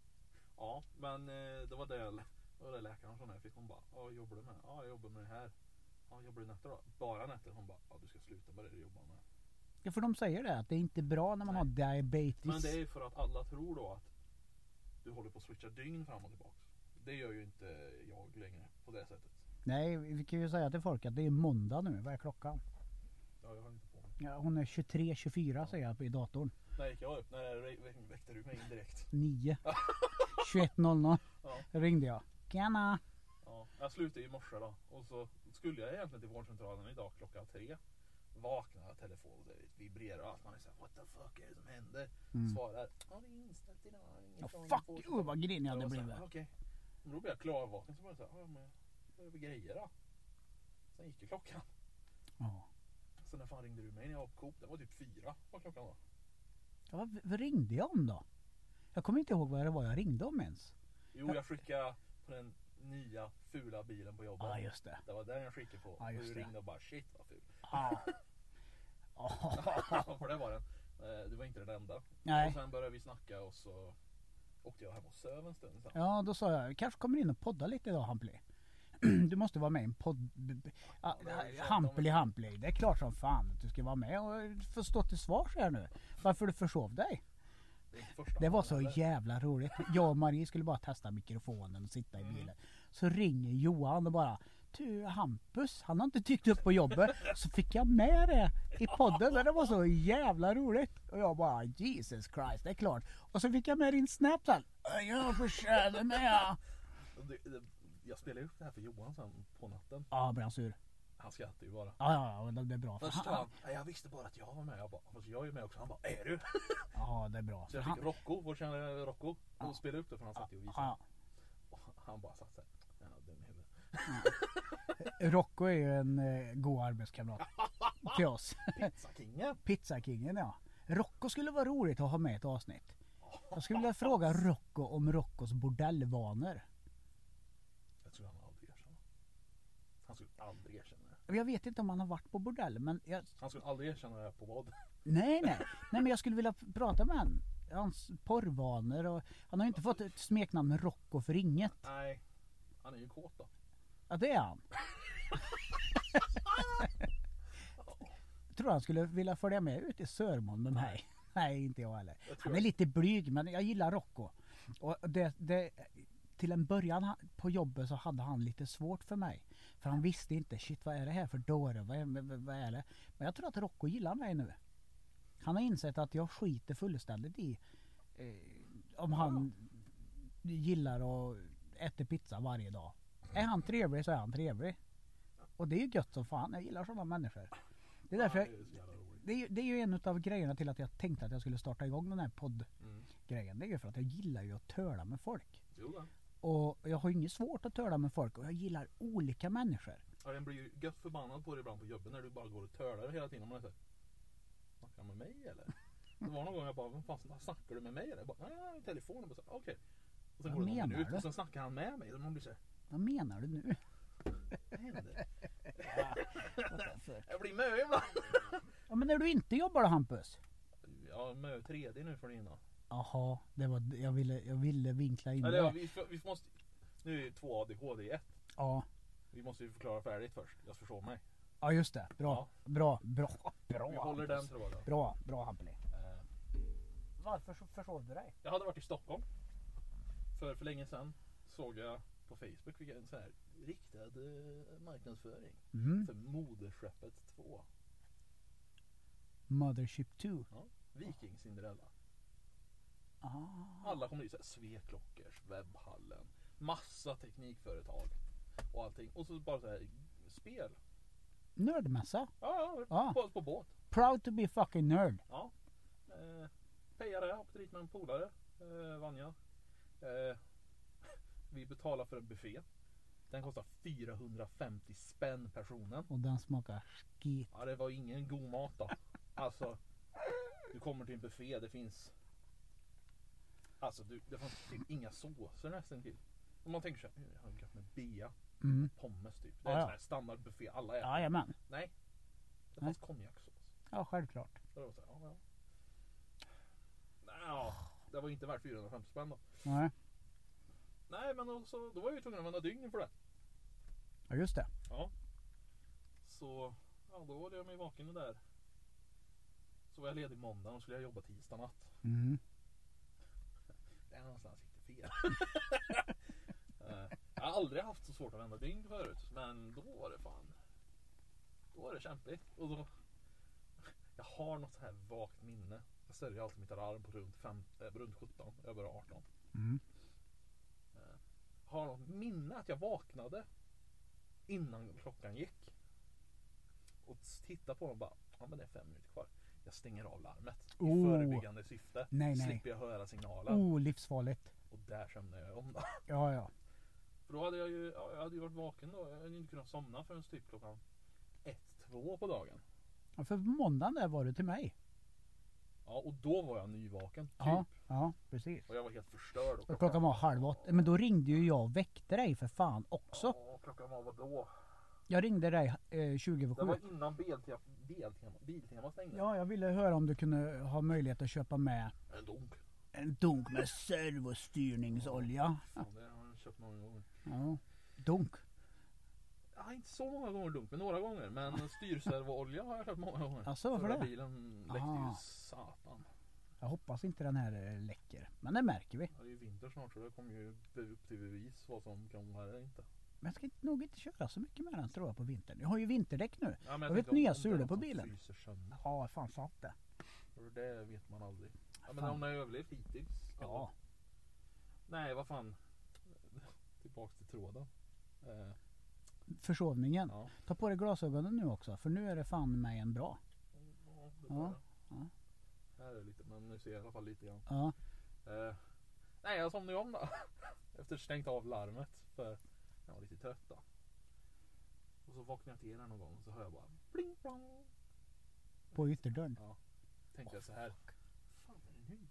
[0.57, 1.99] Ja, men eh, det var det,
[2.59, 3.55] det, var det läkaren sa när jag fick.
[3.55, 4.55] Hon bara, ja jobbar du med?
[4.67, 5.51] Ja, jag jobbar med det här.
[6.11, 6.81] Ja, jobbar du nätter då?
[6.99, 7.53] Bara nätter?
[7.53, 9.19] Hon bara, ja du ska sluta med det du jobbar med.
[9.83, 12.45] Ja för de säger det att det är inte bra när man har diabetes.
[12.45, 14.05] Men det är ju för att alla tror då att
[15.05, 16.59] du håller på att switcha dygn fram och tillbaks.
[17.05, 19.38] Det gör ju inte jag längre på det sättet.
[19.69, 22.01] Nej vi kan ju säga till folk att det är måndag nu.
[22.01, 22.61] Vad är klockan?
[23.43, 24.11] Ja, jag har inte på mig.
[24.19, 26.51] Ja, hon är 23.24 säger jag på i datorn.
[26.79, 27.31] När gick jag upp?
[27.31, 29.13] När vä- vä- väckte du mig in direkt?
[29.13, 29.57] 9.
[30.55, 31.59] 21.00 Ja.
[31.81, 32.23] ringde jag.
[32.53, 32.99] Tjena!
[33.47, 37.47] Ja, jag slutade i morse då och så skulle jag egentligen till vårdcentralen idag klockan
[37.47, 37.77] tre.
[38.43, 39.45] Vaknar telefonen
[39.79, 40.45] vibrerar och allt.
[40.45, 42.09] Man är såhär what the fuck är det som händer?
[42.35, 42.49] Mm.
[42.49, 44.01] Svarar ja det är inställt idag.
[44.41, 46.15] Ja, fuck vårdcentralen." you vad grinig jag hade blivit.
[46.21, 46.47] Okej.
[47.03, 48.69] Men då blev jag klarvaken så var jag såhär, ja men
[49.31, 49.89] för grejer då?
[50.97, 51.61] Sen gick ju klockan.
[52.39, 52.65] Ja.
[53.31, 54.55] Så när fan ringde du mig när jag var på Coop?
[54.61, 55.97] Det var typ fyra var klockan då.
[56.91, 58.25] Ja, vad, vad ringde jag om då?
[58.95, 60.73] Jag kommer inte ihåg vad det var jag ringde om ens.
[61.13, 61.95] Jo jag skickade
[62.27, 64.47] på den nya fula bilen på jobbet.
[64.47, 64.99] Ja just det.
[65.07, 65.97] Det var den jag skickade på.
[65.99, 66.41] Ja, och just du det.
[66.41, 67.43] ringde och bara shit vad ful.
[67.63, 68.01] Ja.
[69.21, 70.17] Ja.
[70.19, 70.63] För det var den.
[71.01, 72.03] Eh, Du var inte den enda.
[72.23, 72.49] Nej.
[72.49, 73.95] Och sen började vi snacka och så
[74.63, 75.91] åkte jag hem och söv en stund sen.
[75.95, 78.41] Ja då sa jag, kanske kommer in och podda lite idag Hampli.
[79.01, 80.29] Du måste vara med i en podd.
[80.35, 80.71] b-
[81.03, 81.17] Ja,
[82.61, 84.33] det är klart som fan att du ska vara med och
[84.75, 85.89] få stå till svars här nu.
[86.23, 87.23] Varför du försov dig.
[88.41, 89.73] Det, var så jävla roligt.
[89.95, 92.55] Jag och Marie skulle bara testa mikrofonen och sitta i bilen.
[92.91, 94.39] Så ringer Johan och bara
[94.77, 97.11] Du Hampus, han har inte dykt upp på jobbet.
[97.35, 101.09] Så fick jag med det i podden och det var så jävla roligt.
[101.13, 103.03] Och jag bara Jesus Christ, det är klart.
[103.33, 104.63] Och så fick jag med din snap sen.
[105.09, 106.57] Jag förtjänar med.
[108.09, 110.05] Jag spelade upp det här för Johan sen på natten.
[110.11, 110.75] Ja, blev han sur?
[111.17, 111.93] Han skrattade ju bara.
[111.99, 112.99] Ja, ja, ja, det är bra.
[112.99, 114.79] Först han, "Nej, jag visste bara att jag var med.
[114.79, 115.79] Jag bara, fast jag är med också.
[115.79, 116.39] Han bara, är du?
[116.95, 117.67] Ja, det är bra.
[117.71, 119.67] Så jag Han- fick Rocco, vår kära Rocco, Ja.
[119.67, 120.87] och spelade upp det för han satt ju och visade.
[120.87, 120.99] Ja,
[121.71, 122.69] Och han bara satt såhär,
[123.01, 125.33] ja dum i huvudet.
[125.35, 127.41] Rocco är ju en eh, god arbetskamrat
[128.17, 128.57] till oss.
[128.81, 129.57] Pizzakingen.
[129.57, 130.59] Pizzakingen ja.
[130.87, 132.93] Rocco skulle vara roligt att ha med ett avsnitt.
[133.51, 136.61] Jag skulle vilja fråga Rocco om Roccos bordellvanor.
[138.05, 138.97] Jag tror han aldrig erkänna.
[140.09, 141.37] Han skulle aldrig erkänna det.
[141.37, 144.17] Jag vet inte om han har varit på bordell men jag, Han skulle aldrig erkänna
[144.17, 144.73] det på vad.
[145.03, 145.59] nej, nej
[145.93, 147.41] nej men jag skulle vilja prata med honom.
[147.73, 151.73] Hans porrvanor och han har ju inte fått ett smeknamn Rocco för inget.
[151.85, 152.21] Nej,
[152.83, 153.49] han är ju kåt då.
[154.09, 154.61] Ja det är han.
[158.59, 161.05] tror han skulle vilja följa med ut i Sörmån med mig.
[161.33, 162.17] Nej inte jag heller.
[162.29, 164.29] Jag Han är lite blyg men jag gillar Rocco.
[164.81, 165.71] Och det, det,
[166.39, 169.43] till en början på jobbet så hade han lite svårt för mig.
[169.81, 171.83] För han visste inte, shit vad är det här för dåre?
[171.83, 172.85] Vad är, vad, vad är det?
[173.19, 174.53] Men jag tror att Rocco gillar mig nu.
[175.39, 177.59] Han har insett att jag skiter fullständigt i
[178.17, 178.35] eh,
[178.97, 179.53] om han
[180.43, 181.37] gillar att
[181.77, 182.93] äta pizza varje dag.
[183.35, 184.77] Är han trevlig så är han trevlig.
[185.57, 186.53] Och det är ju gött som fan.
[186.53, 187.49] Jag gillar sådana människor.
[188.09, 188.47] Det är därför Ja,
[188.77, 188.85] jag,
[189.25, 191.59] det är det, är, ju- en av grejerna till att jag tänkte att jag skulle
[191.59, 193.57] starta igång den här poddgrejen.
[193.57, 193.59] Mm.
[193.59, 195.61] Det är ju för att jag gillar ju att töla med folk.
[195.77, 196.03] Jo.
[196.41, 199.95] Och jag har inget svårt att töla med folk och jag gillar olika människor.
[200.25, 202.65] Ja, den blir ju gött förbannad på det ibland på jobbet när du bara går
[202.65, 203.43] och tölar hela tiden.
[203.43, 203.77] Och man är såhär,
[204.79, 205.65] snackar han med mig eller?
[206.19, 208.17] Det var någon gång jag bara, vad fan snackar du med mig eller?
[208.17, 209.23] Jag bara, nej, i telefon.
[209.23, 209.79] Och bara, så, Okej.
[210.37, 211.17] Och sen Vad går det någon minut du?
[211.17, 212.15] och sen snackar han med mig.
[212.15, 213.75] Och man blir såhär, Vad menar du nu?
[214.71, 215.27] vad händer?
[217.29, 218.05] Jag blir mö ibland.
[218.89, 220.39] Ja men när du inte jobbar då Hampus?
[221.09, 222.59] Ja, mö 3D nu för innan.
[222.89, 225.71] Jaha, det var, jag, ville, jag ville vinkla in Eller ja, det.
[225.79, 226.47] vi, vi måste,
[227.03, 228.23] nu är det två ADHD i ett.
[228.57, 228.83] Ja.
[229.31, 230.59] Vi måste ju förklara färdigt först.
[230.67, 231.19] Jag förstår mig.
[231.61, 232.09] ja, just det.
[232.19, 233.29] Bra, bra, bra.
[233.69, 234.51] Bra Vi håller den Hampus.
[234.51, 234.85] tråden.
[234.85, 235.71] Bra, bra Hampeli.
[235.71, 236.21] Eh,
[237.25, 238.33] Varför så försov du dig?
[238.43, 239.23] Jag hade varit i Stockholm
[240.41, 241.15] för, för länge sedan.
[241.57, 243.31] Såg jag på Facebook fick jag en sån här
[243.67, 246.07] riktad eh, marknadsföring Mm.
[246.07, 247.61] för Moderskeppet 2.
[249.47, 250.29] Mothership 2.
[250.51, 250.65] Ja.
[250.93, 251.83] Viking Cinderella.
[253.21, 253.91] Ah.
[253.91, 256.27] Alla kommer dit såhär Sveklockers, Webbhallen,
[256.59, 258.09] massa teknikföretag
[258.75, 259.11] och allting.
[259.15, 259.87] Och så bara så här
[260.27, 260.71] spel.
[261.55, 262.27] Nördmässa.
[262.41, 263.13] Ja, ja, Ja.
[263.15, 263.67] På, på båt.
[263.91, 265.19] Proud to be fucking nerd.
[265.31, 265.51] Ja.
[266.09, 266.49] Eh,
[266.99, 268.29] pejade, åkte dit med en polare.
[268.61, 269.35] Eh, Vanja.
[270.01, 270.37] Eh,
[271.53, 272.61] vi betalade för en buffé.
[273.31, 276.05] Den kostar 450 spänn personen.
[276.09, 276.81] Och den smakar
[277.21, 277.49] skit.
[277.53, 278.91] Ja, det var ingen god mat då.
[279.35, 279.79] Alltså,
[280.73, 282.13] du kommer till en buffé, det finns...
[283.81, 286.17] Alltså, du, det fanns typ inga såser nästan till.
[286.65, 288.89] Om man tänker "Mm, jag har med bea, Mm.
[289.01, 289.55] pommes typ.
[289.63, 291.09] Det är Ja, en sån här standardbuffé alla äter.
[291.11, 291.55] Jajamän.
[291.71, 291.91] Nej.
[292.75, 293.55] Det fanns konjaksås.
[293.91, 294.59] Ja, självklart.
[294.75, 295.37] Så det var så här, ja, ja.
[297.47, 299.39] Ja, det var inte värt 450 spänn då.
[299.63, 299.91] Nej.
[301.11, 303.09] Nej, men då, så, då var jag ju tvungen att använda dygn för det.
[304.29, 304.67] Ja, just det.
[304.91, 305.11] Ja.
[306.29, 306.75] Så,
[307.11, 308.37] ja då var jag mig vaken där.
[309.95, 311.85] Så var jag ledig måndag och skulle jag jobba tisdag natt.
[312.05, 312.39] Mm.
[314.19, 315.11] Där någonstans det fel.
[316.81, 319.19] Eh, jag har aldrig haft så svårt att vända dygn förut.
[319.35, 320.55] Men då var det fan.
[321.75, 322.59] Då var det kämpigt.
[322.59, 322.87] Och då,
[324.17, 325.83] jag har något så här vagt minne.
[326.07, 329.23] Jag ställer alltid mitt alarm på runt, fem, eh, runt 17, över 18.
[329.55, 329.79] Mm.
[331.67, 333.45] Har något minne att jag vaknade
[334.47, 335.71] innan klockan gick.
[337.07, 339.27] Och titta på dem och bara, ja men det är fem minuter kvar.
[339.69, 341.05] Jag stänger av larmet i Oh.
[341.05, 342.07] förebyggande syfte.
[342.11, 342.47] Nej, nej.
[342.47, 343.55] Slipper jag höra signalen.
[343.55, 344.41] Oh, livsfarligt.
[344.71, 345.81] Och där sömnade jag om då.
[346.07, 346.51] Ja, ja.
[347.27, 349.09] För då hade jag ju, ja, jag hade ju varit vaken då.
[349.11, 350.79] Jag hade inte kunnat somna förrän typ klockan
[351.45, 352.61] ett, två på dagen.
[353.17, 354.75] Ja, För måndagen där var du till mig.
[355.87, 357.27] Ja, och då var jag nyvaken.
[357.27, 357.35] Typ.
[357.39, 358.69] Ja, ja precis.
[358.69, 359.59] Och jag var helt förstörd.
[359.69, 360.73] Och klockan var halv åtta.
[360.73, 363.27] Men då ringde ju jag och väckte dig för fan också.
[363.27, 364.49] Ja, klockan var vadå?
[365.07, 369.17] Jag ringde dig eh, 20 över Det var innan Biltema, Biltema, Biltema stängde.
[369.17, 372.55] Ja, jag ville höra om du kunde ha möjlighet att köpa med En dunk.
[372.93, 375.57] en dunk med servostyrningsolja.
[375.75, 377.03] Fan, det har jag köpt många gånger.
[377.25, 377.59] Ja,
[377.97, 378.33] dunk.
[379.57, 381.31] Ja, inte så många gånger dunk, men några gånger.
[381.31, 383.49] Men styrservoolja har jag köpt många gånger.
[383.49, 384.05] Asså, varför Förra det?
[384.05, 385.09] bilen läckte Ah.
[385.09, 386.05] ju satan.
[386.61, 388.29] Jag hoppas inte den här eh, läcker.
[388.41, 389.05] Men det märker vi.
[389.05, 392.09] Ja, Det är ju vinter snart så det kommer ju upp till bevis vad som
[392.09, 392.83] kan vara eller inte.
[393.21, 395.59] Men jag ska inte, nog inte köra så mycket med den tror jag på vintern.
[395.61, 396.57] Jag har ju vinterdäck nu.
[396.67, 398.19] Ja, Jag tänkte om- nya sulor på bilen.
[398.85, 399.75] Ja, fan satt det.
[400.55, 401.51] Det vet man aldrig.
[401.87, 403.09] Ja, men hon har ju överlevt hittills.
[403.41, 403.73] Ja.
[404.89, 405.57] Nej, vad fan.
[406.83, 407.67] Tillbaks till tråden.
[408.27, 408.51] Eh,
[409.41, 410.09] Försovningen.
[410.13, 410.29] ja.
[410.47, 411.77] Ta på dig glasögonen nu också.
[411.77, 413.19] För nu är det fan mig en bra.
[413.95, 414.55] Ja, det Ja,
[414.89, 415.09] ja.
[415.79, 417.41] Här är lite, men nu ser jag i alla fall lite grann.
[417.51, 417.73] Ja.
[418.27, 418.55] Eh,
[419.23, 420.09] nej, jag somnade ju om då.
[420.79, 421.89] Efter stängt av larmet.
[422.17, 422.39] För
[422.89, 423.63] jag var lite trött då.
[425.07, 427.67] Och så vaknade jag till här någon gång och så hör jag bara pling plong.
[428.73, 429.37] På ytterdörren.
[429.41, 429.57] Ja.
[430.15, 430.75] Tänkte jag så här.
[431.47, 432.07] Fan är det nu?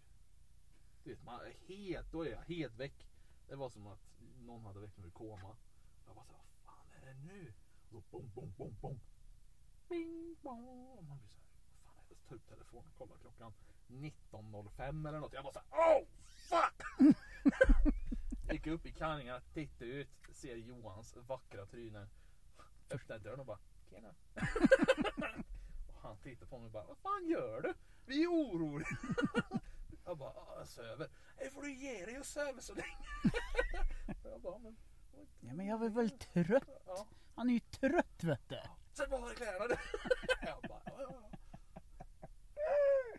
[1.04, 3.08] Du vet, man är helt, då är jag helt väck.
[3.48, 4.00] Det var som att
[4.46, 5.58] någon hade väckt mig ur koma.
[6.06, 7.54] Jag bara så här, vad fan är det nu?
[7.82, 9.00] Och så bom, bom, bom, bom.
[9.90, 10.98] Bing, bong.
[10.98, 12.16] Och man blir så här, vad fan är det?
[12.16, 13.54] Så tar upp telefonen och kollar klockan
[13.88, 15.34] 19.05 eller något.
[15.34, 16.82] Jag bara så här, oh fuck!
[18.52, 22.08] Gick upp i Kallinga, tittade ut, ser Johans vackra tryne.
[22.90, 24.16] Öppnar dörren och bara, tjena.
[25.88, 27.74] och han tittar på mig och bara, vad fan gör du?
[28.06, 28.88] Vi är oroliga.
[30.06, 31.10] jag bara, "Ja, jag söver.
[31.38, 33.08] Nej får du ge dig och söva så länge.
[34.24, 34.78] jag bara, men.
[35.40, 36.64] Ja, men jag var väl trött.
[36.86, 37.08] Ja.
[37.36, 38.62] Han är ju trött vet du.
[38.94, 39.76] Sätt på dig kläderna du.
[40.42, 41.30] jag bara, ja, ja,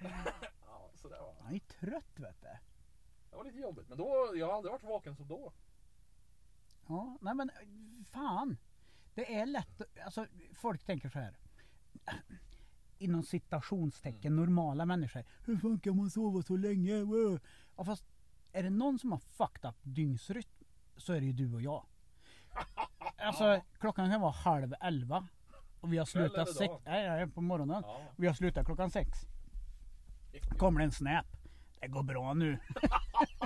[0.00, 0.20] ja.
[0.66, 2.48] ja, så det var, Han är ju trött vet du.
[3.30, 3.88] det var lite jobbigt.
[3.88, 5.52] Men då, jag har aldrig varit vaken som då.
[6.88, 7.50] Ja, nej men
[8.10, 8.56] fan.
[9.14, 11.36] Det är lätt, alltså folk tänker så här.
[12.98, 15.24] inom citationstecken normala människor.
[15.44, 17.02] Hur fan kan man sova så länge?
[17.02, 17.40] Wow.
[17.76, 18.04] Ja, fast
[18.52, 20.50] är det någon som har fucked up dygnsrytm
[20.96, 21.86] så är det ju du och jag.
[23.20, 25.26] Alltså klockan kan vara halv elva.
[25.80, 26.74] Och vi har slutat sex.
[26.84, 27.82] Nej, nej, på morgonen.
[27.86, 28.00] Ja.
[28.16, 29.18] Vi har slutat klockan sex.
[30.58, 31.26] Kommer det en snap.
[31.80, 32.58] Det går bra nu.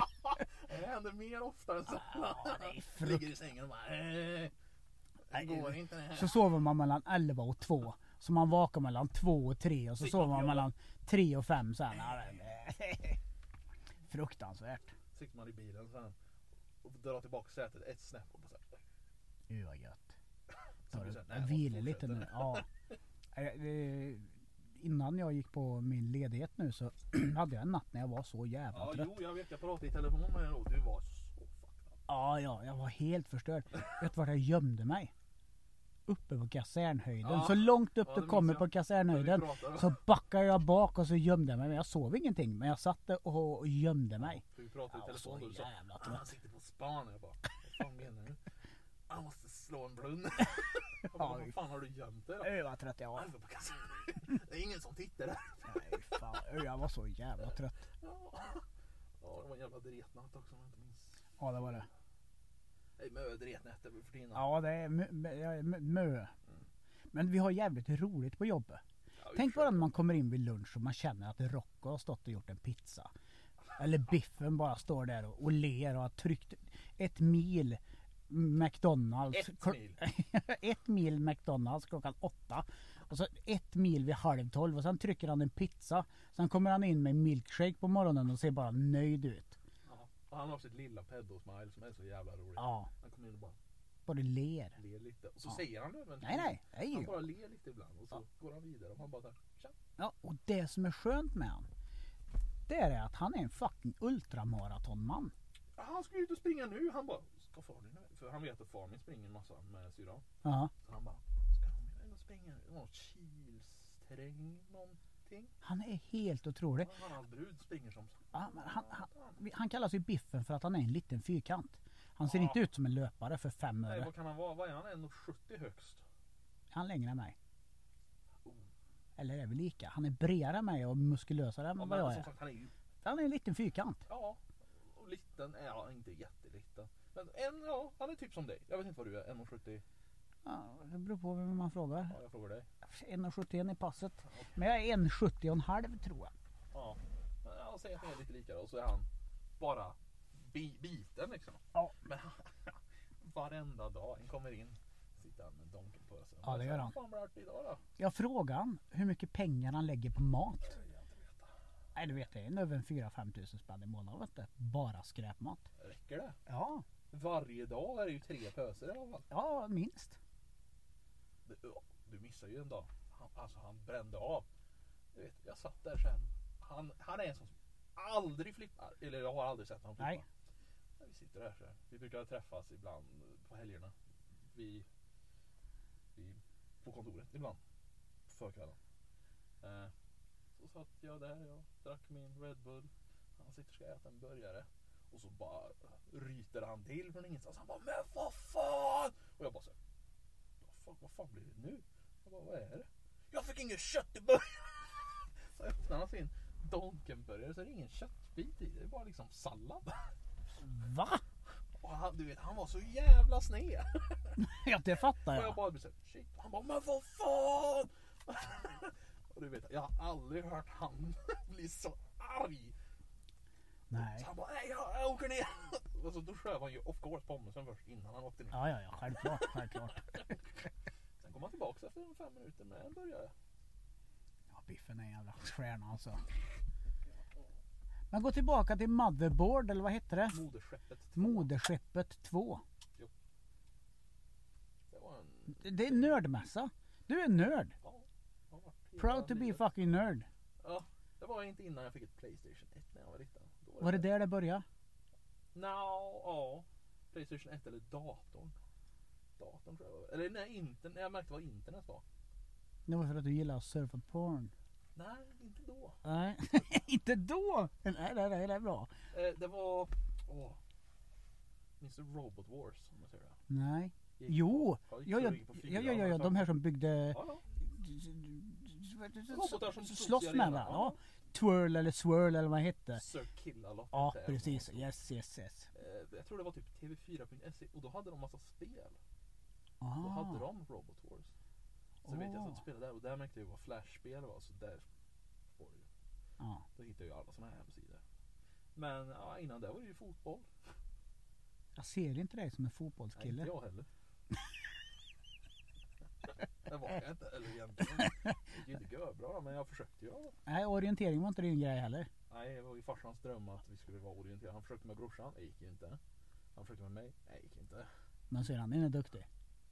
[0.93, 1.99] Händer mer ofta än så.
[2.13, 3.87] Ja, det är frukt- Ligger i sängen och bara...
[3.87, 4.49] "Eh,
[5.31, 6.15] Det går inte det här.
[6.15, 7.93] Så sover man mellan 11 och 2.
[8.19, 10.73] Så man vakar mellan 2 och 3 och så Sitter sover man mellan
[11.05, 11.93] 3 och 5 sen.
[14.09, 14.95] Fruktansvärt.
[15.19, 16.13] Sitter man i bilen sen
[16.83, 18.79] och drar tillbaka sätet ett snäpp och bara så här,
[19.47, 20.17] Gud vad gött.
[21.47, 22.27] Vilar lite nu.
[22.33, 22.57] Ja.
[24.83, 26.91] Innan jag gick på min ledighet nu så
[27.37, 29.07] hade jag en natt när jag var så jävla Ja, trött.
[29.17, 29.51] jo, jag vet.
[29.51, 31.69] Jag pratade i telefon med er och du var så fucked up.
[32.07, 33.63] Ja, ja, jag var helt förstörd.
[34.01, 35.13] Vet du vart jag gömde mig?
[36.05, 37.31] Uppe på kasernhöjden.
[37.31, 37.41] Ja.
[37.47, 39.41] Så långt upp Ja, du kommer på kasernhöjden
[39.79, 41.67] så backade jag bak och så gömde jag mig.
[41.67, 42.57] Men jag sov ingenting.
[42.57, 44.43] Men jag satt och, gömde mig.
[44.55, 47.07] För vi pratade i telefon och du sa "Ah, trött." han sitter på span.
[47.11, 48.35] Jag bara, vad fan menar du?
[49.07, 50.25] Han måste slå en brunn.
[51.03, 52.75] Jag bara, Ja, vad fan har du gömt dig då?
[52.75, 53.19] Trött jag var.
[53.19, 53.77] "Han är på kassan."
[54.49, 55.37] Det är ingen som tittar där.
[55.75, 56.35] Nej, fan.
[56.63, 57.87] Jag var så jävla trött.
[58.01, 58.31] Ja,
[59.21, 60.97] Ja, det var en jävla dretnatt också om jag inte minns.
[61.39, 61.85] Ja det var det.
[62.99, 64.29] Nej, mö dretnätter för tiden.
[64.33, 65.29] Ja det är mö.
[65.29, 66.25] är mö.
[67.03, 68.79] Men vi har jävligt roligt på jobbet.
[69.23, 71.97] Ja, Tänk bara när man kommer in vid lunch och man känner att Rocco har
[71.97, 73.11] stått och gjort en pizza.
[73.79, 76.53] Eller Biffen bara står där och, och ler och har tryckt
[76.97, 77.77] ett mil
[78.33, 79.49] McDonalds.
[79.49, 79.95] Ett mil.
[80.61, 82.65] ett mil McDonalds klockan åtta.
[83.09, 86.05] Och så ett mil vid halv tolv och sen trycker han en pizza.
[86.35, 89.59] Sen kommer han in med milkshake på morgonen och ser bara nöjd ut.
[89.89, 90.07] Ja.
[90.29, 92.53] Och han har sitt lilla pedo-smile som är så jävla roligt.
[92.55, 93.51] Ja, Han kommer in och bara
[94.05, 94.71] bara ler.
[94.77, 95.27] ler lite.
[95.27, 95.55] Och så Ja.
[95.55, 96.05] säger han det.
[96.07, 96.93] Men Nej nej, nej.
[96.95, 99.67] Han bara ler lite ibland och så går han vidare och man bara där, tja.
[99.97, 101.63] Ja, och det som är skönt med han.
[102.67, 105.31] Det är att han är en fucking ultramaratonman.
[105.75, 106.89] Ja, Han ska ut och springa nu.
[106.93, 107.19] Han bara,
[107.53, 110.21] ska far din iväg?" För han vet att far min springer en massa med syrran.
[110.41, 110.69] Ja.
[110.87, 111.15] Så han bara,
[111.57, 112.55] ska han iväg och springa?
[112.71, 115.47] Någon kilsträng någonting.
[115.59, 116.87] Han är helt otrolig.
[117.01, 119.07] Han och hans brud springer som Ja, men han, han,
[119.53, 121.77] han kallas ju Biffen för att han är en liten fyrkant.
[122.15, 122.43] Han ser Ja.
[122.43, 124.05] inte ut som en löpare för fem Nej, öre.
[124.05, 124.53] vad kan han vara?
[124.53, 124.83] Vad är han?
[124.85, 125.95] 1,70 högst?
[126.69, 127.37] Han är längre än mig.
[128.43, 128.51] Oh.
[129.15, 129.89] Eller är vi lika?
[129.89, 132.23] Han är bredare än mig och muskulösare än Ja, vad jag är.
[132.23, 132.69] sagt, han är ju,
[133.03, 133.97] Han är en liten fyrkant.
[134.09, 134.35] ja,
[134.95, 136.87] och liten är han inte jätteliten.
[137.13, 138.59] Men en, ja, han är typ som dig.
[138.69, 139.81] Jag vet inte vad du är, 1,70?
[140.43, 142.07] Ja, det beror på vem man frågar.
[142.13, 142.63] Ja, jag frågar dig.
[143.01, 144.13] 1,71 i passet.
[144.55, 146.31] Men jag är 1,70 och en halv tror jag.
[146.73, 146.97] Ja,
[147.45, 148.99] jag säger att ni är lite lika då, så är han
[149.59, 149.93] bara
[150.53, 151.53] bi biten liksom.
[151.73, 151.93] Ja.
[152.01, 152.19] Men
[153.33, 154.75] varenda dag en kommer in
[155.23, 156.39] sitter han med donken på sig.
[156.45, 156.91] Ja, det gör han.
[156.95, 157.77] Vad fan det idag då?
[157.97, 160.77] Jag frågar han hur mycket pengar han lägger på mat.
[161.95, 164.45] Nej du vet det är över 4-5 tusen spänn i månaden vet du.
[164.57, 165.59] Bara skräpmat.
[165.81, 166.33] Räcker det?
[166.45, 166.83] Ja,
[167.21, 169.23] Varje dag är det ju tre pöser i alla fall.
[169.29, 170.11] ja minst.
[171.61, 172.85] Ja, Du missar ju en dag.
[173.11, 174.43] Han, alltså han brände av.
[175.15, 176.19] Du vet, jag satt där sen.
[176.61, 177.57] Han, han är en sån som
[177.93, 178.93] aldrig flippar.
[179.01, 180.09] Eller jag har aldrig sett honom flippa.
[180.09, 180.23] Nej.
[181.07, 181.75] Vi sitter där så här.
[181.89, 183.05] Vi brukar träffas ibland
[183.49, 183.91] på helgerna.
[184.55, 184.83] Vi,
[186.15, 186.35] vi,
[186.83, 187.57] på kontoret ibland.
[188.25, 188.75] På förkvällen.
[189.63, 189.89] Eh,
[190.59, 191.45] så satt jag där.
[191.45, 192.87] Jag drack min Red Bull.
[193.37, 194.65] Han sitter och ska äta en burgare.
[195.13, 195.69] Och så bara
[196.11, 197.57] ryter han till från ingenstans.
[197.57, 199.11] Han bara Men vad fan!
[199.37, 199.79] Och jag bara så här,
[200.85, 201.81] vad fan, vad fan blir det nu?
[202.23, 202.83] Jag bara, vad är det?
[203.31, 204.41] Jag fick ingen kött i burgaren!
[205.57, 206.29] Så öppnar han sin
[206.71, 208.69] Donkenburgare så är det ingen köttbit i.
[208.69, 209.91] Det är bara liksom sallad.
[210.95, 211.19] Va?
[211.81, 213.83] Och han, du vet, han var så jävla sned.
[214.65, 215.55] Ja det fattar Och jag jag.
[215.55, 216.25] bara såhär, shit.
[216.37, 217.89] Han bara, men vad fan!
[219.35, 221.15] Och du vet, jag har aldrig hört han
[221.49, 222.73] bli så arg.
[223.93, 224.23] Så Nej.
[224.25, 225.47] han bara, nej jag, jag åker ner.
[226.05, 228.51] Och så då sköv han ju of course pommesen först innan han åkte ner.
[228.51, 230.01] Ja ja ja självklart, självklart.
[231.21, 233.29] Sen kom han tillbaks efter fem minuter med en burgare.
[234.51, 236.19] Ja Biffen är en jävla stjärna alltså.
[238.11, 240.31] Men gå tillbaka till Motherboard eller vad hette det?
[240.35, 240.99] Moderskeppet.
[241.13, 241.19] två.
[241.21, 242.59] Moderskeppet 2.
[244.91, 246.69] Det var en, Det är nördmässa.
[247.07, 247.75] Du är nörd.
[247.83, 247.99] ja.
[248.99, 250.23] Proud to be fucking nerd.
[250.63, 250.85] Ja,
[251.19, 253.41] det var inte innan jag fick ett Playstation 1 när jag var liten.
[253.79, 254.63] Var det där det började?
[255.53, 255.65] No,
[256.25, 256.63] ja.
[257.13, 258.51] Playstation 1 eller datorn.
[259.39, 260.13] Datorn tror jag.
[260.13, 260.97] Eller nej, internet.
[261.01, 262.01] Jag märkte vad internet var.
[262.85, 264.51] Det var för att du gillar att surfa porn.
[264.95, 265.91] Nej, inte då.
[266.03, 266.37] Nej,
[266.85, 267.69] inte då!
[267.83, 268.87] Nej, nej, nej, det är bra.
[269.17, 269.87] Eh, det var...
[270.29, 270.51] Åh.
[271.79, 272.91] Minns du Robot Wars?
[272.93, 273.35] Om man säger det?
[273.53, 273.91] Nej.
[274.17, 274.77] Gick Jo!
[274.89, 275.33] på- Ja, ja,
[275.63, 276.87] ja, ja, ja, de här som byggde...
[277.17, 277.39] Ja, ja.
[279.35, 280.65] Robotar som slåss med varandra.
[280.69, 280.93] ja.
[281.33, 282.99] Twirl eller swirl eller vad det hette.
[282.99, 283.89] Sir Killalot.
[283.91, 284.25] Ja det.
[284.25, 284.69] precis.
[284.73, 285.69] Yes yes yes.
[285.75, 288.91] Eh, Jag tror det var typ TV4.se och då hade de massa spel.
[289.79, 290.09] Då Ah.
[290.09, 291.25] hade de Robot Wars.
[292.05, 294.79] Så vet jag att spelade där och där märkte jag vad flashspel var så där
[295.57, 295.83] får du ju.
[296.37, 296.61] Ja.
[296.77, 297.99] Då hittade jag alla såna här hemsidor.
[298.73, 300.39] Men ja, innan det var det ju fotboll.
[301.75, 303.29] Jag ser inte dig som en Nej, fotbollskille.
[303.29, 303.85] inte jag heller.
[306.73, 307.97] det var jag inte eller egentligen.
[307.97, 310.11] Det gick ju inte bra men jag försökte ju.
[310.43, 312.07] Nej orientering var inte din grej heller.
[312.33, 314.53] Nej, det var ju farsans dröm att vi skulle vara orienterade.
[314.53, 315.97] Han försökte med brorsan, det gick ju inte.
[316.55, 317.85] Han försökte med mig, det gick inte.
[318.29, 319.25] Men syrran din är duktig.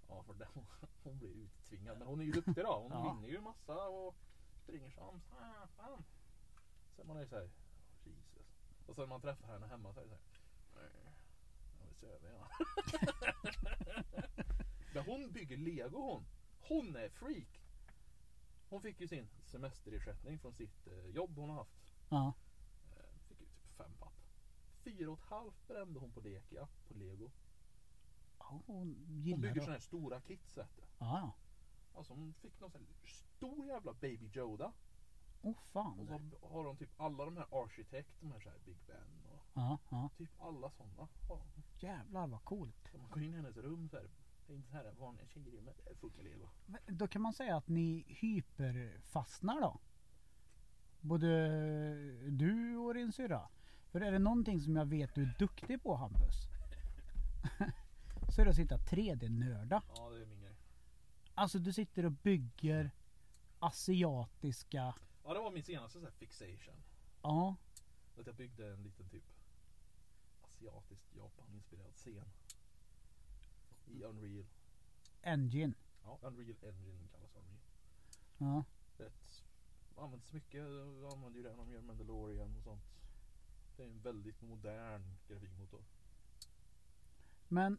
[0.08, 0.48] Ja, för det,
[1.04, 1.98] hon blir uttvingad.
[1.98, 2.74] Men hon är ju duktig då.
[2.74, 3.14] Hon Ja.
[3.14, 4.16] vinner ju massa och
[4.64, 5.22] springer som
[5.78, 6.04] fan.
[6.96, 7.50] Sen man är ju såhär,
[8.04, 8.48] Jesus.
[8.88, 10.22] Och sen när man träffar henne hemma så är det såhär,
[10.76, 11.14] nej,
[11.80, 12.48] ja vi söver ja.
[14.94, 16.26] Men hon bygger lego hon.
[16.71, 17.62] Hon är freak.
[18.69, 21.93] Hon fick ju sin semesterersättning från sitt eh, jobb hon har haft.
[22.10, 22.34] Ja.
[22.91, 24.13] Eh, Fick ju typ fem papp.
[24.84, 27.31] Fyra och ett halvt brände hon på Dekia, på lego.
[28.39, 30.84] Ja, Hon Hon bygger sådana här stora kits vet du.
[30.99, 31.31] Ja.
[31.93, 34.73] Alltså hon fick någon sån här stor jävla baby Yoda.
[35.41, 36.07] Åh Och fan.
[36.07, 39.45] så har de typ alla de här Architect, de här, så här Big Ben och
[39.53, 40.10] Ja, ja.
[40.17, 41.63] typ alla sådana har de.
[41.88, 42.88] Jävlar vad coolt.
[42.91, 44.10] Så man går in i hennes rum så här.
[44.47, 46.49] Det är inte så här vanliga tjejrummet, det är fullt lego.
[46.65, 49.80] Men Då kan man säga att ni hyperfastnar då?
[51.01, 51.27] Både
[52.30, 53.49] du och din syrra.
[53.91, 56.36] För är det någonting som jag vet du är duktig på Hampus.
[58.36, 59.84] så är det att sitta 3D-nörda.
[59.95, 60.56] Ja det är min grej.
[61.34, 62.91] Alltså du sitter och bygger
[63.60, 64.95] asiatiska...
[65.23, 66.84] Ja det var min senaste så här fixation.
[67.21, 67.56] Ja.
[68.17, 69.23] Att jag byggde en liten typ
[70.41, 72.25] asiatisk Japan-inspirerad scen.
[73.91, 74.45] I Unreal.
[75.21, 75.73] Engine.
[76.04, 77.60] Ja, Unreal Engine kallas Unreal.
[78.38, 78.63] Ja.
[78.97, 79.43] Rätt
[79.95, 80.62] används mycket.
[81.01, 82.84] Jag använder ju det när de gör Mandalorian och sånt.
[83.77, 85.84] Det är en väldigt modern grafikmotor.
[87.47, 87.77] Men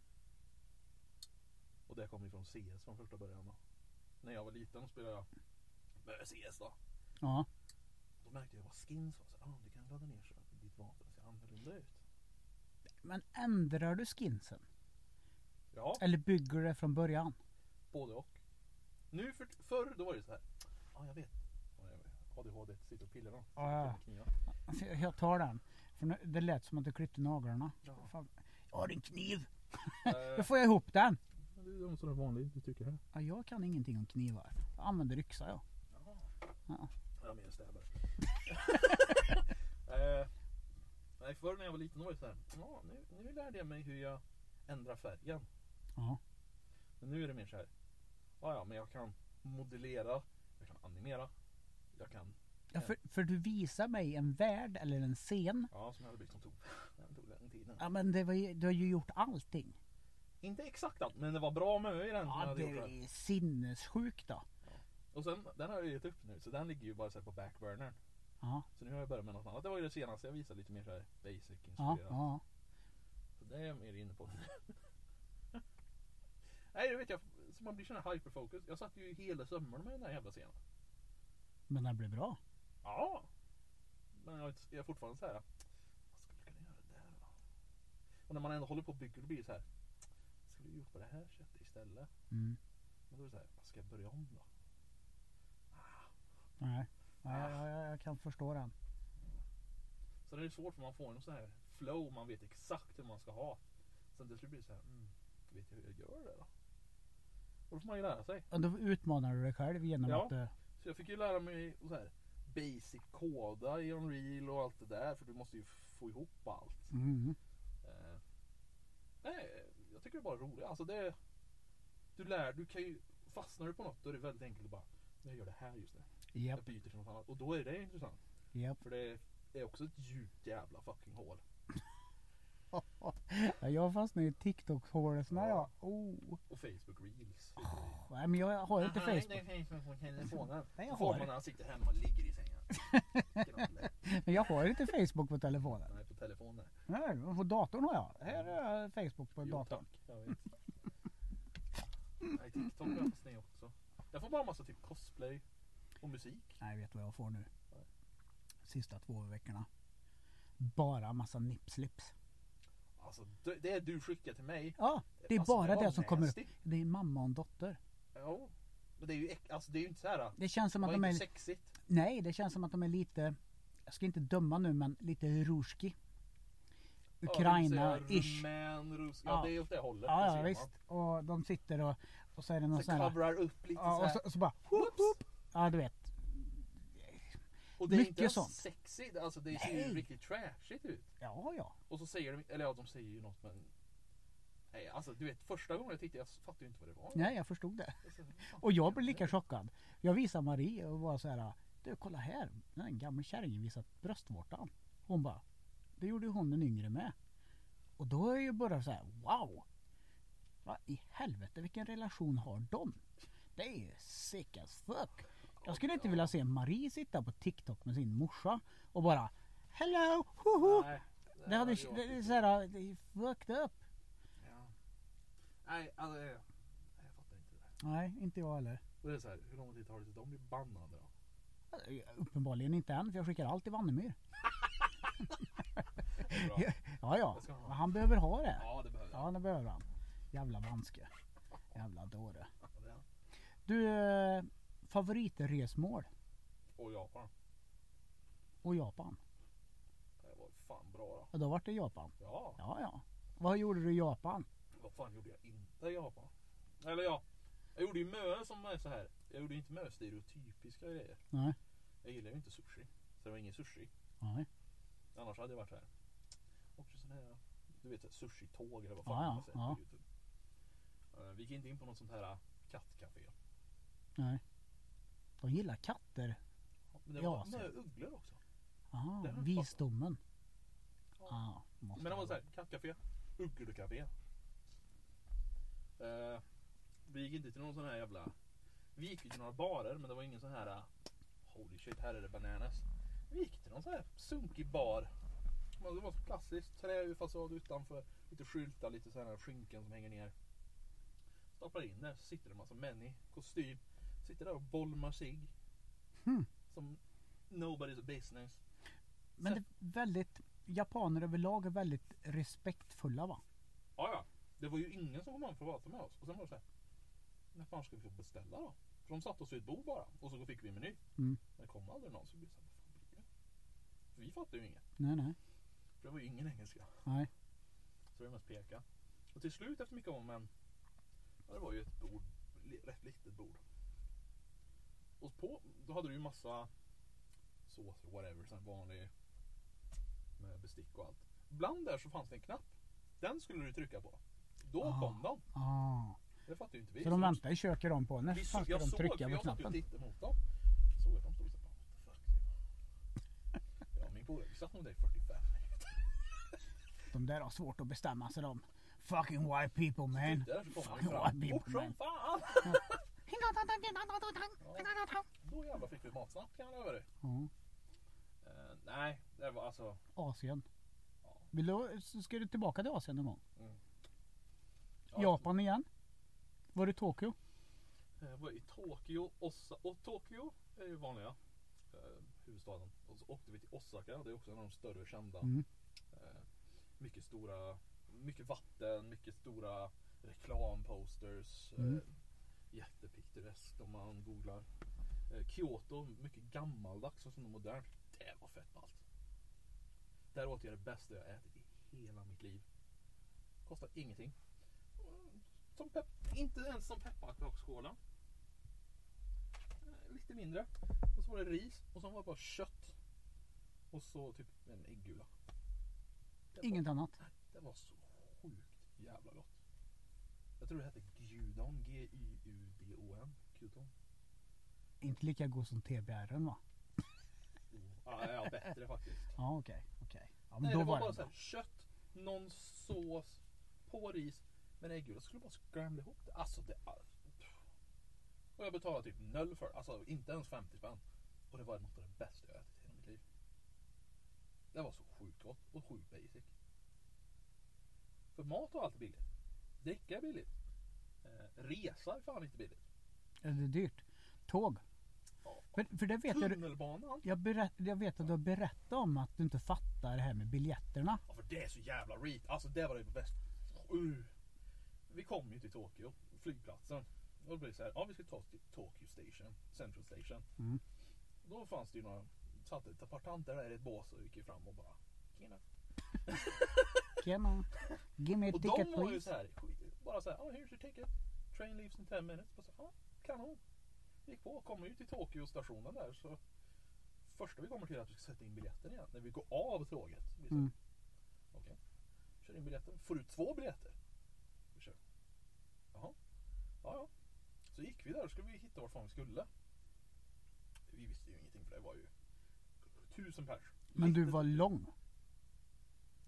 [1.86, 3.54] Och det kommer ju från CS från första början då.
[4.20, 5.24] När jag var liten spelade jag
[6.06, 6.72] med CS då.
[7.20, 7.46] ja.
[8.24, 9.26] Då märkte jag vad skins var.
[9.38, 11.86] Så, ah, du kan ladda ner så att ditt vapen ser annorlunda ut.
[13.02, 14.60] Men ändrar du skinsen?
[15.74, 17.34] Ja, Eller bygger du det från början?
[17.92, 18.26] både och.
[19.10, 20.40] Nu för, förr då var det så här.
[20.94, 21.28] Ja, ah, jag vet.
[21.78, 22.38] Ja, jag vet.
[22.38, 23.44] ADHD, sitter och pillar då.
[23.54, 23.94] Ja.
[24.66, 25.60] Alltså, Jag tar den.
[25.98, 27.72] För nu- det lät som att du klippte naglarna.
[27.82, 27.94] Ja.
[28.12, 28.28] Fan.
[28.70, 29.46] Jag har en kniv.
[30.06, 31.16] Eh, Då får jag ihop den.
[31.64, 32.98] det är en sån där vanlig du tycker här.
[33.12, 34.52] Ja, jag kan ingenting om knivar.
[34.76, 35.60] Jag använder yxa jag.
[35.94, 36.16] Jaha.
[36.66, 36.88] Ja.
[37.22, 37.82] Jag är mer en städare.
[40.22, 40.28] eh,
[41.20, 42.36] nej, förr när jag var liten var det så här.
[42.56, 44.20] Ja, nu, nu lärde jag mig hur jag
[44.66, 45.40] ändrar färgen.
[45.96, 46.18] Ja.
[47.00, 47.66] Men nu är det mer så här.
[48.40, 50.22] Ja, ja, men jag kan modellera.
[50.58, 51.28] Jag kan animera.
[51.98, 52.34] Jag kan.
[52.72, 55.68] Ja, för, för du visar mig en värld eller en scen.
[55.72, 56.52] Ja, som jag hade byggt som tog.
[56.96, 57.76] Den tog den tiden.
[57.78, 59.76] Ja men det var ju, du har ju gjort allting.
[60.40, 62.26] Inte exakt allt, men det var bra mycket i den.
[62.26, 64.42] Ja det är sinnessjukt då.
[65.12, 66.40] Och sen, den har jag gett upp nu.
[66.40, 67.94] Så den ligger ju bara så på backburnern.
[68.40, 69.62] Ja, Så nu har jag börjat med något annat.
[69.62, 72.10] Det var ju det senaste jag visade lite mer så här basic ja, inspirerat.
[72.10, 72.40] ja.
[73.38, 74.24] Så det är jag mer inne på.
[76.74, 77.20] Nej det vet jag.
[77.56, 78.68] Så man blir sån här hyperfocus.
[78.68, 80.54] Jag satt ju hela sömmarna med den där jävla scenen.
[81.66, 82.36] Men den blev bra.
[82.84, 83.22] Ja.
[84.24, 85.32] Men jag är- jag fortfarande så här.
[85.34, 87.26] Vad skulle jag kunna göra där då?
[88.28, 89.62] Och när man ändå håller på och bygger då blir det så här.
[90.54, 92.08] Skulle vi gjort på det här sättet istället?
[92.30, 92.56] Mm.
[93.08, 93.46] Men då är det så här.
[93.58, 94.38] Vad ska jag börja om då?
[96.58, 96.86] Nej,
[97.22, 98.72] ja, jag, jag, jag kan förstå den.
[100.30, 102.12] Så det är svårt för man får en sån här flow.
[102.12, 103.58] Man vet exakt hur man ska ha.
[104.16, 104.82] Sen till slut blir det så här.
[104.82, 105.06] Mm,
[105.52, 106.46] vet jag hur jag gör det då?
[107.72, 108.42] Då får man ju lära sig.
[108.50, 110.26] Och då utmanar du dig själv genom Ja.
[110.26, 110.32] att...
[110.32, 110.46] eh,
[110.82, 112.10] Så jag fick ju lära mig så här
[112.54, 115.14] basic koda i Unreal och allt det där.
[115.14, 115.64] För du måste ju
[115.98, 116.90] få ihop allt.
[116.92, 117.34] Mm.
[117.84, 118.18] Eh,
[119.22, 120.64] nej, jag tycker det är bara roligt.
[120.64, 121.14] Alltså det,
[122.16, 122.98] du lär, du kan ju,
[123.32, 124.82] fastnar du på något då är det väldigt enkelt att bara,
[125.22, 126.00] jag gör det här just nu.
[126.40, 127.28] Japp, Jag byter till något annat.
[127.28, 128.18] Och då är det intressant.
[128.52, 128.78] japp.
[128.82, 129.18] För det
[129.52, 131.38] är också ett djupt jävla fucking hål.
[133.60, 135.70] Ja, jag fastnade i TikTok-hålet när Ja.
[135.80, 135.90] jag...
[135.90, 136.14] Oh.
[136.50, 137.54] Och Facebook reels.
[138.10, 139.24] Nej men jag har inte Aha, Facebook.
[139.38, 140.66] inte Facebook på telefonen.
[140.76, 142.62] Nej, jag får har man när han sitter hemma och ligger i sängen.
[144.24, 145.90] Men jag har inte Facebook på telefonen.
[145.94, 146.64] Nej, på telefonen.
[146.86, 148.16] Nej, på datorn har jag.
[148.26, 149.84] Här är jag Facebook på Jo, datorn.
[150.06, 150.16] tack.
[150.16, 150.38] Jag vet.
[152.20, 153.72] Nej, TikTok har jag fastnat i också.
[154.12, 155.40] Jag får bara massa typ cosplay
[156.00, 156.56] och musik.
[156.60, 157.44] Nej, vet du vad jag får nu?
[158.64, 159.64] Sista två veckorna.
[160.56, 162.12] Bara massa nipslips.
[163.04, 164.74] Alltså det, det du skickar till mig.
[164.78, 166.34] Ja, det är Alltså, bara var det som kommer upp.
[166.62, 167.76] Det är mamma och en dotter.
[168.14, 168.48] Ja.
[168.98, 170.32] Men det är ju, alltså det är ju inte så här.
[170.36, 171.12] Det känns som Det att de är...
[171.12, 171.80] sexigt.
[171.86, 173.34] Nej, det känns som att de är lite...
[173.84, 175.96] Jag ska inte döma nu men lite ruski.
[177.20, 178.42] Ukraina-ish.
[178.44, 179.42] Ja, Ja.
[179.44, 180.02] det är åt det hållet.
[180.02, 180.68] det Ja, ja visst.
[180.86, 181.94] Och de sitter och,
[182.34, 183.10] och så är det någon Så sån här...
[183.10, 184.12] coverar upp lite Ja, så och här.
[184.12, 184.52] så, och så bara...
[184.70, 185.24] Whoop, whoop.
[185.52, 186.01] Ja, du vet.
[187.82, 188.52] Och det är mycket inte sånt.
[188.52, 189.16] sexigt.
[189.16, 189.88] Alltså det ser Nej.
[189.88, 191.04] ju riktigt trashigt ut.
[191.20, 191.72] Ja, ja.
[191.88, 193.64] Och så säger de, eller ja de säger ju något men
[194.72, 197.12] Nej alltså du vet första gången jag tittade jag fattade ju inte vad det var.
[197.14, 197.94] Nej, jag förstod det.
[198.04, 199.68] Jag sa, "Vad fan Och jag blev lika nu?" chockad.
[200.00, 201.52] Jag visade Marie och var så här.
[201.84, 202.50] Du kolla här.
[202.74, 204.70] Den gamla kärringen visat bröstvårtan.
[205.06, 205.40] Hon bara.
[205.98, 207.12] Det gjorde ju hon den yngre med.
[207.96, 209.04] Och då är ju bara så här.
[209.22, 209.62] Wow.
[210.64, 212.94] Vad i helvete vilken relation har de?
[213.54, 215.24] Det är ju sick as fuck.
[215.64, 218.60] Jag skulle inte vilja se Marie sitta på TikTok med sin morsa
[218.92, 219.28] och bara
[219.70, 220.24] Hello!
[220.36, 220.82] Hoho!
[220.82, 221.00] Nej,
[221.48, 222.22] Det hade det är inte.
[222.26, 223.72] så här, det fucked up.
[224.44, 224.66] Ja.
[225.66, 226.40] Nej alltså jag, jag
[227.16, 227.86] fattar inte det.
[227.88, 228.78] Nej, inte jag heller.
[229.02, 232.22] Och det är så här, hur lång tid tar det tills de blir bannade då?
[232.22, 234.12] Uppenbarligen inte än för jag skickar alltid Vannemyr.
[236.28, 236.58] Det är bra.
[237.02, 237.40] Ja, ja.
[237.46, 237.72] Det han ha.
[237.74, 238.60] Han behöver ha det.
[238.62, 239.26] Ja det behöver jag.
[239.26, 239.82] Ja, det behöver han.
[240.30, 241.08] Jävla vanske.
[241.74, 242.46] Jävla dåre.
[242.82, 243.00] Det han.
[243.64, 244.42] Du, eh,
[244.92, 246.04] favoritresmål
[246.76, 247.28] Och Japan.
[248.62, 249.16] och Japan?
[250.22, 251.28] Det var fan bra då.
[251.32, 252.12] Ja, då vart det Japan.
[252.20, 252.54] Ja.
[252.58, 253.00] Ja, ja.
[253.38, 254.44] Vad gjorde du i Japan?
[254.82, 256.28] Vad fan gjorde jag inte i Japan?
[256.84, 257.22] Eller ja.
[257.74, 259.08] Jag gjorde ju mö som är så här.
[259.30, 261.16] Jag gjorde inte mö stereotypiska grejer.
[261.30, 261.54] Nej.
[262.02, 262.86] Jag gillar ju inte sushi.
[263.18, 263.88] Så det var ingen sushi.
[264.18, 264.46] Nej.
[265.16, 265.84] Annars hade jag varit här.
[266.76, 267.36] Också sån här.
[267.82, 269.74] Du vet sushi-tåg eller vad fan ja, man säger ja.
[269.74, 270.02] på Youtube.
[271.16, 272.38] Eh, Vi gick inte in på något sånt här
[272.70, 273.20] kattcafé.
[274.14, 274.38] Nej.
[275.42, 276.34] De gillar katter.
[277.04, 278.34] Men det Ja, var mö ugglor också.
[278.90, 280.16] Aha, har jag visdomen.
[281.20, 281.26] Ja.
[281.30, 282.94] Ah, måste Men det var så här, kattcafé,
[283.38, 283.98] ugglecafé.
[286.00, 286.40] Eh,
[287.12, 288.28] vi gick inte till någon sån här jävla...
[288.94, 290.66] Vi gick ju till några barer men det var ingen sån här...
[290.66, 290.82] eh,
[291.54, 292.74] Holy shit, här är det bananas.
[293.30, 295.08] Vi gick till någon sån här sunkig bar.
[295.82, 296.80] Men Det var så klassiskt.
[296.80, 298.04] Träfasad utanför.
[298.30, 300.32] Lite skyltar, lite sån här skynken som hänger ner.
[301.56, 303.78] Stoppar in där så sitter det en massa män i kostym.
[304.22, 305.38] Sitter där och bolmar sig.
[306.24, 306.46] Hmm.
[306.74, 306.96] Som
[307.50, 308.50] nobody's business.
[309.36, 313.40] Men det är väldigt, japaner överlag är väldigt respektfulla va?
[313.96, 314.24] Ja, ja.
[314.58, 316.18] Det var ju ingen som kom fram för att prata med oss.
[316.20, 316.64] Och sen var det så här.
[317.54, 318.74] När fan ska vi få beställa då?
[319.02, 320.06] För de satte oss vid ett bord bara.
[320.20, 320.96] Och så fick vi en meny.
[321.16, 321.36] Mm.
[321.56, 322.26] Men det kom aldrig någon.
[322.26, 323.24] Så vi sa, vad fan blir det?
[324.14, 324.82] För vi fattade ju inget.
[324.96, 325.34] Nej, nej.
[325.96, 326.86] För det var ju ingen engelska.
[327.04, 327.28] Nej.
[328.16, 328.82] Så det var mest peka.
[329.34, 330.48] Och till slut efter mycket om men.
[331.48, 332.22] Ja, det var ju ett bord.
[332.84, 333.56] Rätt litet bord.
[335.22, 336.68] Och på, då hade du ju massa
[337.68, 339.08] såser, whatever, sån vanlig
[340.40, 341.16] med bestick och allt.
[341.48, 342.62] Bland där så fanns det en knapp.
[343.20, 344.18] Den skulle du trycka på.
[344.72, 345.00] Då Ah.
[345.00, 345.60] kom de.
[345.60, 346.14] Ah.
[346.46, 347.04] Det fattar ju inte vi.
[347.04, 348.20] Så de väntar i köket de på.
[348.20, 349.72] När fan såg, ska jag de såg, trycka på jag knappen?
[349.72, 350.34] tittade mot dem.
[351.04, 353.98] Såg att de stod såhär, what the fuck.
[354.00, 355.88] Ja, min polare, satt nog där i 45 minuter.
[357.12, 358.60] De där har svårt att bestämma sig de.
[359.02, 360.44] Fucking white people man.
[360.74, 361.92] Fucking white fort people som man.
[361.94, 362.40] fan.
[365.50, 367.04] Då jävlar fick vi matsnack kan jag lova dig.
[367.20, 367.48] Ja.
[368.50, 369.96] Eh, nej, det var alltså.
[370.14, 370.62] Asien.
[371.22, 371.36] Ja.
[371.50, 373.40] Vill du, ska du tillbaka till Asien någon gång?
[375.12, 375.84] ja, Japan igen?
[376.72, 377.32] Var det Tokyo?
[378.20, 381.34] Jag var i Tokyo, Osa och Tokyo är ju vanliga
[381.92, 382.92] eh, huvudstaden.
[383.08, 385.40] Och så åkte vi till Osaka, det är också en av de större kända.
[385.40, 385.64] Mm.
[386.12, 386.42] Eh,
[386.98, 387.78] mycket stora,
[388.12, 389.90] mycket vatten, mycket stora
[390.22, 391.72] reklamposters.
[391.78, 392.00] Mm.
[392.72, 394.64] Jättepiktoreskt om man googlar.
[395.32, 397.86] Eh, Kyoto, mycket gammaldags och sånt modernt.
[398.18, 399.08] Det var fett ballt.
[400.34, 402.62] Där åt jag det bästa jag ätit i hela mitt liv.
[403.68, 404.32] Kostar ingenting.
[405.76, 405.90] Som
[406.36, 407.96] inte ens som pepparkaksskålar.
[409.86, 410.66] Eh, Lite mindre.
[411.18, 412.92] Och så var det ris och så var det bara kött.
[413.90, 415.24] Och så typ en äggula.
[416.62, 417.10] Inget annat?
[417.52, 417.92] det var så
[418.42, 419.61] sjukt jävla gott.
[420.62, 421.84] Jag tror det hette Gyudon.
[421.86, 423.34] G-Y-U-D-O-N.
[423.60, 423.88] Gyudon.
[425.00, 426.56] Inte lika god som TBR va?
[428.04, 429.20] Ja, ja, bättre faktiskt.
[429.36, 429.82] Ja okej.
[430.02, 430.28] okej.
[430.50, 431.26] Ja, men Nej, då det var var bara det så bra.
[431.26, 433.42] här, kött, någon sås,
[433.90, 434.42] på ris
[434.80, 435.20] med en äggula.
[435.20, 436.32] Skulle bara scramble ihop det.
[436.32, 436.74] Alltså det...
[438.56, 439.74] Och jag betalade typ noll för det.
[439.74, 440.98] Alltså inte ens 50 spänn.
[441.50, 443.20] Och det var något av det bästa jag ätit i hela mitt liv.
[444.72, 446.44] Det var så sjukt gott och sjukt basic.
[448.34, 449.31] För mat var alltid billigt.
[449.82, 450.48] Dricka är billigt.
[451.24, 452.82] Eh, resa är fan inte billigt.
[453.42, 454.04] Är det dyrt?
[454.46, 454.76] Tåg?
[455.44, 455.62] Ja.
[455.74, 457.20] För, för det vet jag, Tunnelbanan.
[457.24, 460.34] jag, berätt, jag vet att du har berättat om att du inte fattar det här
[460.34, 461.18] med biljetterna.
[461.28, 462.48] Ja för det är så jävla reet.
[462.48, 463.38] Alltså det var det bästa.
[463.94, 464.24] Uh.
[465.14, 466.12] Vi kom ju till Tokyo,
[466.42, 467.04] flygplatsen.
[467.44, 470.04] Och då blev det så här, ja vi ska ta oss till Tokyo Station, Central
[470.04, 470.42] Station.
[470.58, 470.78] Mm.
[471.48, 472.24] Då fanns det ju några,
[472.62, 474.94] satt ett par tanter där i ett bås och gick fram och bara
[475.38, 475.56] Tjena.
[477.24, 477.64] Tjena.
[478.16, 479.30] Give me a Och ticket de var ju please.
[479.30, 479.48] så här,
[480.04, 481.08] bara så här, oh, here's your ticket.
[481.56, 482.56] Train leaves in 10 minutes.
[482.56, 482.92] Bara så, ja,
[483.22, 483.58] kanon.
[484.26, 486.38] Gick på, kommer ju till Tokyo stationen där så
[487.36, 489.08] första vi kommer till är att vi ska sätta in biljetten igen.
[489.12, 490.24] När vi går av tåget.
[490.40, 490.70] Vi Mm.
[491.54, 491.76] Okej.
[492.46, 492.98] Kör in biljetten.
[492.98, 493.92] Får ut två biljetter.
[494.74, 494.94] Vi kör.
[495.92, 496.12] Jaha.
[496.82, 497.08] Ja, ja.
[497.76, 499.46] Så gick vi där och skulle vi hitta vart fan vi skulle.
[500.90, 502.06] Vi visste ju ingenting för det var ju
[503.14, 503.62] tusen pers.
[503.92, 504.86] Men du var lång.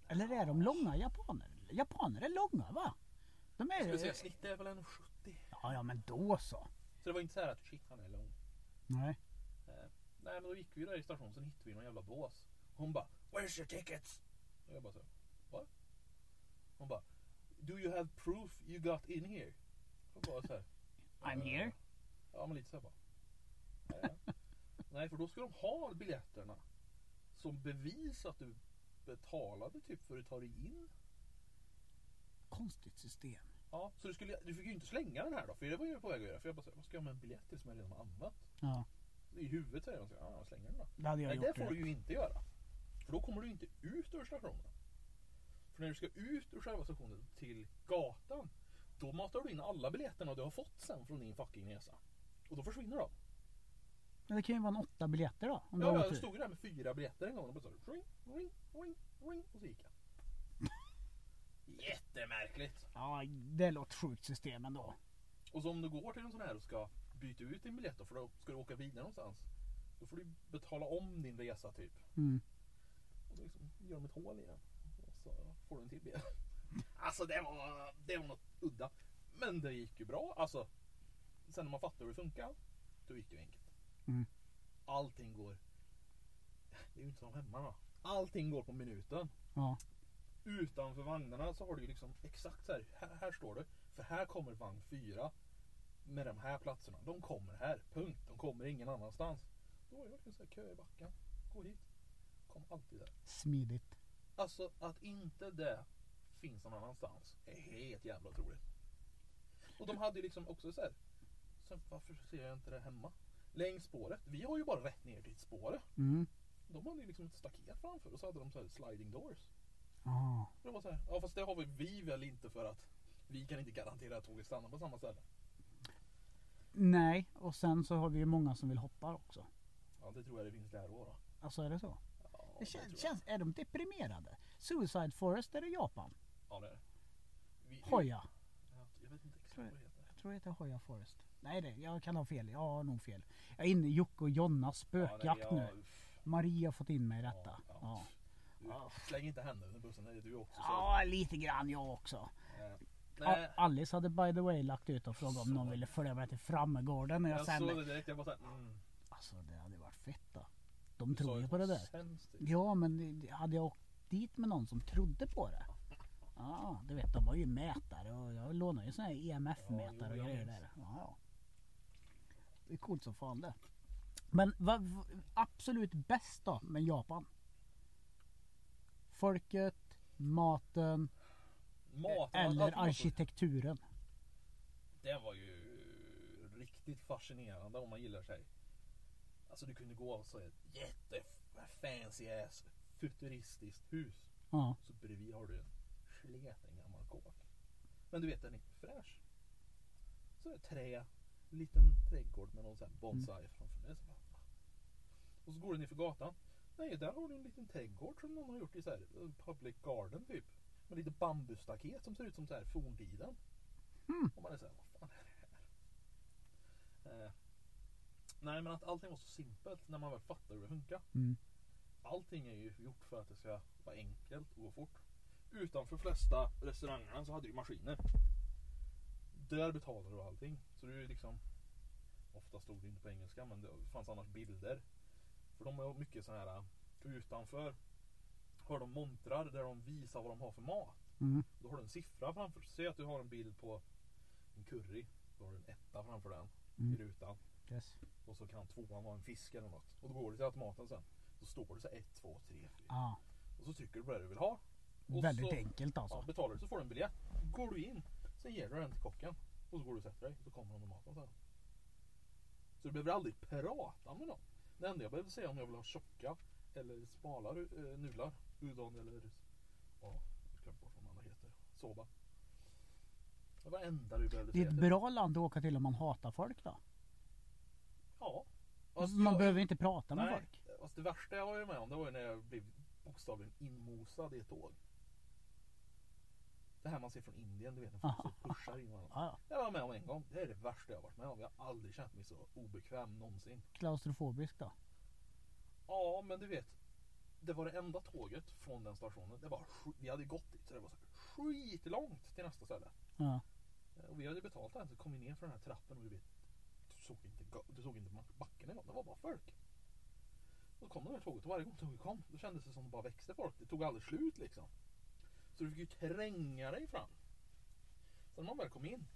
[0.09, 1.51] Eller är de långa japaner?
[1.71, 2.95] Japaner är långa va?
[3.57, 4.17] De Ska vi säga, är...
[4.17, 5.39] snittet är väl en 70.
[5.51, 6.71] Ja, ja men då så.
[6.99, 8.29] Så det var inte så här att shit han är lång.
[8.87, 9.17] Nej.
[9.67, 9.75] Eh,
[10.23, 12.47] nej men då gick vi där i stationen sen hittade vi någon jävla bås.
[12.77, 14.23] Hon bara Where's your tickets?
[14.69, 15.01] Och jag bara så
[15.51, 15.69] What?
[16.79, 17.03] Hon bara
[17.61, 19.53] Do you have proof you got in here?
[20.15, 20.65] Och bara så här.
[21.21, 21.73] I'm "Eh, here."
[22.33, 22.93] Ja men lite så här bara.
[23.89, 24.33] "Ja, ja."
[24.91, 26.57] Nej för då ska de ha biljetterna
[27.37, 28.55] som bevis att du
[29.07, 30.89] betalade typ för att ta dig in.
[32.49, 33.45] Konstigt system.
[33.71, 35.87] Ja, så du, skulle, du fick ju inte slänga den här då, för det var
[35.87, 36.41] jag på väg att göra.
[36.41, 38.35] För jag bara vad ska jag med en biljett till som jag redan har använt?
[38.61, 38.85] Ja,
[39.35, 40.87] I huvudet säger de ja, slänger den då.
[40.97, 41.57] det hade jag Nej, gjort.
[41.57, 42.43] det får du ju inte göra.
[43.05, 44.65] För då kommer du inte ut ur stationen.
[45.73, 48.49] För när du ska ut ur själva stationen till gatan,
[49.01, 51.93] då matar du in alla biljetterna du har fått sen från din fucking resa.
[52.51, 53.11] Och då försvinner de.
[54.27, 55.63] Men det kan ju vara en åtta biljetter då.
[55.71, 58.03] Om Ja, jag stod ju där med fyra biljetter en gång och bara så ring,
[58.25, 58.95] ring, ring,
[59.31, 59.91] ring och så gick jag.
[61.85, 62.87] Jättemärkligt.
[62.95, 63.23] Ja,
[63.53, 64.95] det låter sjukt system ändå.
[65.53, 66.89] Och så om du går till en sån här och ska
[67.21, 69.37] byta ut din biljett då, för då ska du åka vidare någonstans.
[70.01, 71.93] Då får du betala om din resa typ.
[72.17, 72.41] Mm.
[73.31, 74.59] Och då liksom gör de ett hål i den.
[75.07, 75.31] Och så
[75.69, 76.25] får du en till biljett.
[76.97, 78.91] Alltså det var, det var något udda.
[79.35, 80.35] Men det gick ju bra.
[80.37, 80.67] Alltså,
[81.49, 82.55] sen när man fattade hur det funkar,
[83.09, 83.64] då gick det ju enkelt.
[84.07, 84.27] Mm.
[84.85, 85.57] Allting går.
[86.95, 87.75] Det är ju inte som hemma då.
[88.03, 89.29] Allting går på minuten.
[89.55, 89.79] Ja.
[90.45, 93.17] Utanför vagnarna så har du ju liksom exakt så här, här.
[93.21, 93.65] Här står det.
[93.95, 95.31] För här kommer vagn 4.
[96.05, 96.99] Med de här platserna.
[97.05, 97.83] De kommer här.
[97.93, 98.19] Punkt.
[98.29, 99.41] De kommer ingen annanstans.
[99.91, 101.13] Då var det verkligen så här kö i backen.
[101.55, 101.81] Gå hit.
[102.49, 103.13] Kom alltid där.
[103.25, 103.97] Smidigt.
[104.37, 105.85] Alltså att inte det
[106.41, 108.61] finns någon annanstans är helt jävla otroligt.
[109.79, 110.93] Och de hade ju liksom också så här.
[111.63, 113.13] Så varför ser jag inte det hemma?
[113.55, 114.21] Längs spåret.
[114.25, 115.83] Vi har ju bara rätt ner till spåret.
[115.99, 116.27] Mm.
[116.69, 119.39] De hade ju liksom ett staket framför och så hade de så här sliding doors.
[120.05, 120.45] Ah.
[120.63, 122.79] Det var så här, ja fast det har vi, vi väl inte för att
[123.29, 125.21] vi kan inte garantera att tåget stannar på samma ställe.
[126.73, 129.47] Nej, och sen så har vi ju många som vill hoppa också.
[130.03, 131.05] Ja det tror jag det finns där då.
[131.05, 131.17] då.
[131.41, 131.99] Alltså är det så?
[132.33, 132.99] Ja, Det känns, jag.
[133.01, 134.37] känns, är de deprimerade?
[134.59, 136.15] Suicide Forest är det Japan.
[136.51, 136.79] Ja det är det.
[137.69, 138.23] Vi- Hoya.
[138.77, 139.73] Ja, Jag vet inte exakt vad jag.
[139.73, 140.03] det heter.
[140.09, 141.17] Jag tror det heter Hoya Forest.
[141.45, 142.49] Nej, det, jag kan ha fel.
[142.49, 143.23] Jag har nog fel.
[143.57, 145.69] Jag är inne i Jocke och Jonnas spökjakt Ja, nu.
[146.23, 147.51] Maria har fått in mig i detta.
[147.69, 148.07] Ja, Ja,
[148.69, 148.91] Ja.
[149.09, 150.55] Släng inte händerna under bussen, det är du också.
[150.55, 152.31] så- ja lite grann jag också.
[153.19, 156.29] Nej, Alice hade by the way lagt ut och frågat om någon ville följa med
[156.29, 157.23] till Frammegården.
[157.23, 158.09] när jag jag sen, såg det direkt.
[158.09, 158.75] Jag bara såhär, mm.
[159.09, 160.47] Alltså det hade varit fett då.
[160.99, 161.79] De Du tror ju på det där.
[161.79, 162.49] sämst ut.
[162.49, 165.65] Ja men hade jag åkt dit med någon som trodde på det.
[166.37, 170.23] Ja, du vet de var ju mätare och jag lånade ju såna här EMF-mätare Ja,
[170.23, 170.69] och grejer där.
[170.77, 171.17] Ja, ja.
[172.67, 173.55] Det är coolt som fan det.
[174.31, 175.05] Men vad
[175.35, 177.27] absolut bäst då med Japan?
[179.11, 179.75] Folket,
[180.17, 181.09] maten
[181.93, 183.79] Maten, eller allt var så- arkitekturen.
[185.03, 185.61] Det var ju
[186.57, 188.45] riktigt fascinerande om man gillar sig.
[189.51, 191.23] Alltså du kunde gå och så ett jätte
[191.81, 192.65] fancy ass
[192.99, 194.15] futuristiskt hus.
[194.51, 195.67] Ja, Så bredvid har du en
[196.23, 197.35] sleten gammal kåk.
[198.11, 199.21] Men du vet den är fräsch.
[200.43, 201.05] Så är det trä,
[201.59, 203.97] liten trädgård med någon sån här bonsai framför det.
[203.97, 204.39] Så bara, va?
[205.45, 206.35] Och så går du ner för gatan.
[206.77, 209.29] Nej, där har du en liten trädgård som någon har gjort i så här eh,
[209.45, 210.45] public garden typ.
[210.89, 213.37] Med lite bambustaket som ser ut som så här forntiden.
[214.09, 214.31] Mm.
[214.37, 217.27] Och man är så här, vad fan är det här?
[217.27, 217.33] Eh,
[218.41, 221.01] nej, men att allting var så simpelt när man väl fattar hur det funkar.
[221.13, 221.37] Mm.
[222.03, 225.01] Allting är ju gjort för att det ska vara enkelt och gå fort.
[225.53, 227.99] Utanför flesta restaurangerna så hade du maskiner.
[229.57, 230.59] Där betalade du allting.
[230.81, 231.39] Så du liksom
[232.35, 234.81] Ofta stod det inte på engelska men det fanns annars bilder.
[235.57, 236.65] För de har mycket så här
[237.05, 237.75] utanför
[238.65, 240.95] har de montrar där de visar vad de har för mat.
[241.21, 241.43] Mm.
[241.63, 242.69] Då har du en siffra framför dig.
[242.69, 243.81] Säg att du har en bild på
[244.57, 245.07] en curry.
[245.39, 246.47] Då har du en etta framför den
[246.77, 246.97] i Mm.
[246.97, 247.37] rutan.
[247.71, 247.95] Yes.
[248.27, 249.85] Och så kan tvåan vara en fisk eller något.
[250.03, 251.03] Och då går du till automaten sen.
[251.41, 252.69] Då står det så här 1, 2, 3, 4.
[252.89, 253.19] Ja,
[253.59, 254.59] Och så trycker du på det du vill ha.
[255.09, 256.23] Och väldigt så, enkelt Ja, alltså.
[256.23, 257.13] betalar du så får du en biljett.
[257.53, 258.03] Går du in.
[258.45, 259.35] Sen ger du den till kocken.
[259.71, 260.37] Och så går du och sätter dig.
[260.45, 261.29] Så kommer de med maten sen.
[262.83, 264.39] Så du behöver aldrig prata med någon.
[264.79, 266.37] Det enda jag behöver säga om jag vill ha tjocka
[266.75, 268.33] eller smala eh, nudlar.
[268.61, 269.23] Udon eller...
[270.03, 270.17] Ja,
[270.55, 271.51] jag glömde bort vad de andra heter.
[271.77, 272.07] Soba.
[273.65, 274.75] Det var det enda du behövde Det är säga.
[274.75, 276.77] ett bra land att åka till om man hatar folk då.
[278.21, 278.45] Ja.
[278.95, 280.81] Alltså, Man jag- behöver inte prata med Nej, folk.
[280.83, 282.63] alltså det värsta jag var med om det var ju när jag blev
[283.05, 284.73] bokstavligen inmosad i ett tåg.
[286.85, 289.15] Det här man ser från Indien, du vet när folk så pushar in varandra.
[289.49, 290.25] Jag var med om en gång.
[290.33, 291.41] Det är det värsta jag varit med om.
[291.41, 293.63] Jag har aldrig känt mig så obekväm någonsin.
[293.73, 294.73] Klaustrofobisk då.
[295.87, 296.67] Ja, men du vet.
[297.41, 299.39] Det var det enda tåget från den stationen.
[299.41, 299.61] Det var
[300.01, 302.87] vi hade gått dit så det var så skitlångt till nästa ställe.
[303.17, 303.41] Ja.
[303.99, 305.97] Eh, Och vi hade betalt det här så kom vi ner för den här trappen
[305.97, 306.23] och du vet.
[306.97, 308.87] Du såg inte, du såg inte back- backen en gång.
[308.87, 309.55] Det var bara folk.
[310.73, 312.85] Och så kom det här tåget och varje gång tåget kom då kändes det som
[312.85, 313.59] det bara växte folk.
[313.59, 314.65] Det tog aldrig slut liksom.
[315.55, 317.09] Så du fick ju tränga dig fram.
[318.35, 319.07] Så när man väl kom in.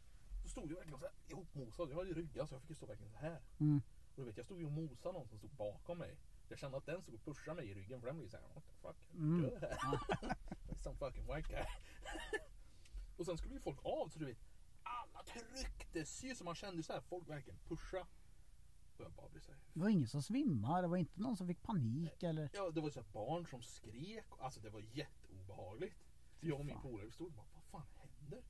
[0.42, 1.90] Då stod jag verkligen så här ihopmosad.
[1.90, 3.40] Jag hade ju ryggat så jag fick ju stå verkligen så här.
[3.60, 3.82] Mm.
[4.16, 6.18] Och du vet jag stod ju och mosade någon som stod bakom mig.
[6.48, 8.64] Jag kände att den stod och pushade mig i ryggen för den blev såhär what
[8.66, 9.14] the fuck.
[9.14, 9.42] Mm.
[9.42, 10.36] Gör det här.
[10.82, 11.64] Some fucking white guy.
[13.16, 14.38] och sen skulle ju folk av så du vet.
[14.82, 18.06] Alla trycktes ju så man kände så här folk verkligen pusha.
[18.96, 19.60] Och jag bara blev så här.
[19.72, 20.82] Det var ingen som svimmade.
[20.82, 22.50] Det var inte någon som fick panik eller.
[22.52, 24.24] Ja det var så här barn som skrek.
[24.38, 26.07] Alltså det var jätteobehagligt.
[26.40, 28.42] Jag och min polare stod och bara vad fan händer?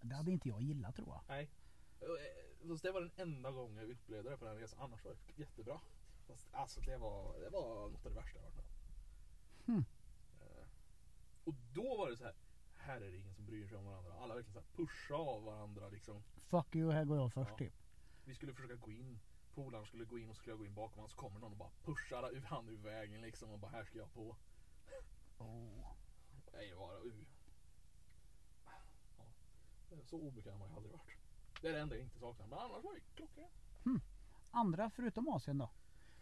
[0.00, 1.20] Det hade inte jag gillat tror jag.
[1.28, 1.50] Nej.
[2.00, 4.78] Eh, Fast det var den enda gången jag upplevde det på den resan.
[4.80, 5.80] Annars var det jättebra.
[6.26, 8.64] Fast alltså det var, det var något av det värsta jag varit med.
[9.66, 9.84] Hmm.
[11.44, 12.34] Och då var det så här.
[12.76, 14.12] Här är det ingen som bryr sig om varandra.
[14.14, 16.22] Alla verkligen så här pusha av varandra liksom.
[16.36, 17.56] Fuck you, här går jag först Ja.
[17.58, 17.74] typ.
[18.24, 19.20] Vi skulle försöka gå in.
[19.54, 21.08] Polaren skulle gå in och skulle jag gå in bakom honom.
[21.10, 23.50] Så kommer någon och bara pushar han ur vägen liksom.
[23.50, 24.36] Och bara här ska jag på.
[25.38, 25.93] Oh.
[26.54, 27.12] Nej, det var uh.
[29.90, 30.02] ja.
[30.04, 31.18] Så obekväm har jag aldrig varit.
[31.60, 32.46] Det är det enda jag inte saknar.
[32.46, 33.52] Men annars var det klockrent.
[34.50, 35.70] Andra förutom Asien då?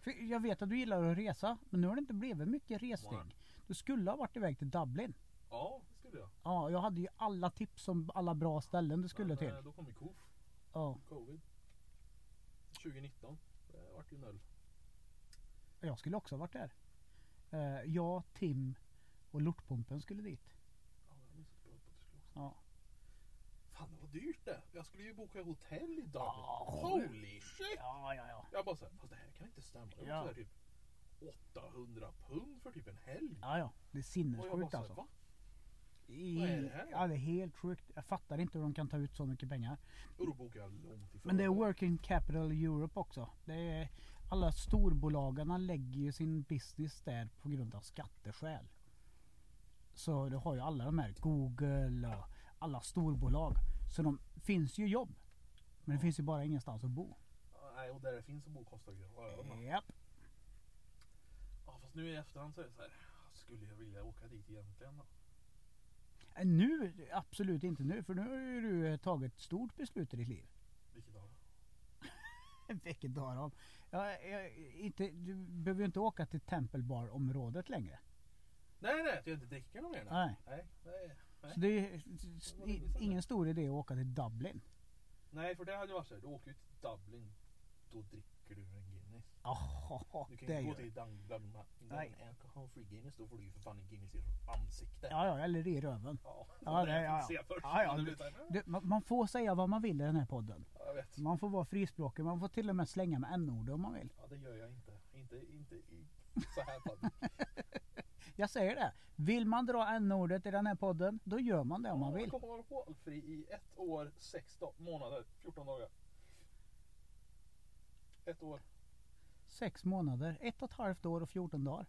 [0.00, 1.58] För jag vet att du gillar att resa.
[1.70, 2.82] Men nu har det inte blivit mycket.
[2.82, 3.36] Nej.
[3.66, 5.14] Du skulle ha varit iväg till Dublin.
[5.50, 6.30] Ja, det skulle jag.
[6.42, 9.48] Ja, jag hade ju alla tips om alla bra ställen du skulle Men, till.
[9.48, 10.16] eh, Då kom ju KOF,
[10.72, 11.40] Ja, covid.
[12.82, 13.38] 2019.
[13.72, 14.40] Det vart ju noll.
[15.80, 16.72] jag skulle också ha varit där.
[17.50, 18.74] Eh, jag, Tim
[19.32, 20.54] och Lortpumpen skulle dit.
[21.10, 22.16] Ja, jag minns att det skulle också.
[22.34, 22.54] Ja.
[23.72, 24.62] Fan det var dyrt det.
[24.72, 26.10] Jag skulle ju boka hotell i Dublin.
[26.14, 27.76] Ja, Holy shit!
[27.76, 28.46] Ja, ja, ja.
[28.52, 29.86] Jag bara såhär, fast det här kan inte stämma.
[29.98, 30.20] Det var Ja.
[30.22, 30.48] så här typ
[31.54, 33.38] 800 pund för typ en helg.
[33.42, 33.72] Ja, ja.
[33.90, 34.94] Det är sinnessjukt alltså.
[34.94, 35.06] va?
[36.06, 36.88] I, vad är det här?
[36.90, 37.90] Ja, det är helt sjukt.
[37.94, 39.78] Jag fattar inte hur de kan ta ut så mycket pengar.
[40.18, 41.20] Och då bokade jag långt ifrån.
[41.24, 43.30] Men det är Working Capital Europe också.
[43.44, 43.88] Det är,
[44.30, 48.68] alla storbolagen lägger ju sin business där på grund av skatteskäl.
[50.02, 52.24] Så du har ju alla de här Google och
[52.58, 53.56] alla storbolag.
[53.96, 55.14] Så de finns ju jobb.
[55.84, 57.16] Men det finns ju bara ingenstans att bo.
[57.76, 59.62] Nej, och där det finns att bo kostar ju öronen.
[59.62, 59.92] Japp.
[61.66, 62.92] Ja, fast nu i efterhand så är det så här.
[63.32, 65.04] Skulle jag vilja åka dit egentligen då?
[66.40, 68.02] Äh, Nu, absolut inte nu.
[68.02, 70.46] För nu har ju du eh, tagit ett stort beslut i ditt liv.
[70.94, 71.30] Vilket av
[72.84, 73.50] Vilket har de?
[73.90, 77.98] Ja, jag, inte, du behöver ju inte åka till Temple Bar området längre.
[78.82, 80.04] Nej, nej, att jag inte dricker något mer.
[80.10, 80.36] Nej.
[80.46, 81.08] Nej, nej,
[81.42, 81.52] nej.
[81.54, 84.60] Så det är ingen stor idé att åka till Dublin.
[85.30, 86.20] nej, för det hade ju varit så här.
[86.20, 87.32] Du åker ju till Dublin.
[87.92, 89.24] Då dricker du en Guinness.
[89.42, 91.26] Jaha, Du kan ju gå till Dublin.
[91.28, 93.14] Dublin Alcohol Free Guinness.
[93.16, 94.22] Då får du ju för fan en Guinness i
[94.58, 95.08] ansiktet.
[95.10, 96.18] Ja, ja, eller i röven.
[96.24, 97.42] Ja, Ja, det ja, ja.
[97.48, 97.60] först.
[97.62, 98.16] Ja, ja, du-
[98.50, 100.64] Du, man, får säga vad man vill i den här podden.
[100.78, 101.18] Ja, jag vet.
[101.18, 102.24] Man får vara frispråkig.
[102.24, 104.12] Man får till och med slänga med n-ord om man vill.
[104.20, 104.92] Ja, det gör jag inte.
[105.12, 106.06] Inte, inte i
[106.54, 107.10] så här podd.
[108.42, 108.92] Jag säger det.
[109.16, 112.22] Vill man dra n-ordet i den här podden, då gör man det om man vill.
[112.22, 115.88] Jag kommer vara alkoholfri i ett år, sex månader, 14 dagar.
[118.24, 118.62] Ett år.
[119.48, 121.86] Sex månader, ett och ett halvt år och 14 dagar.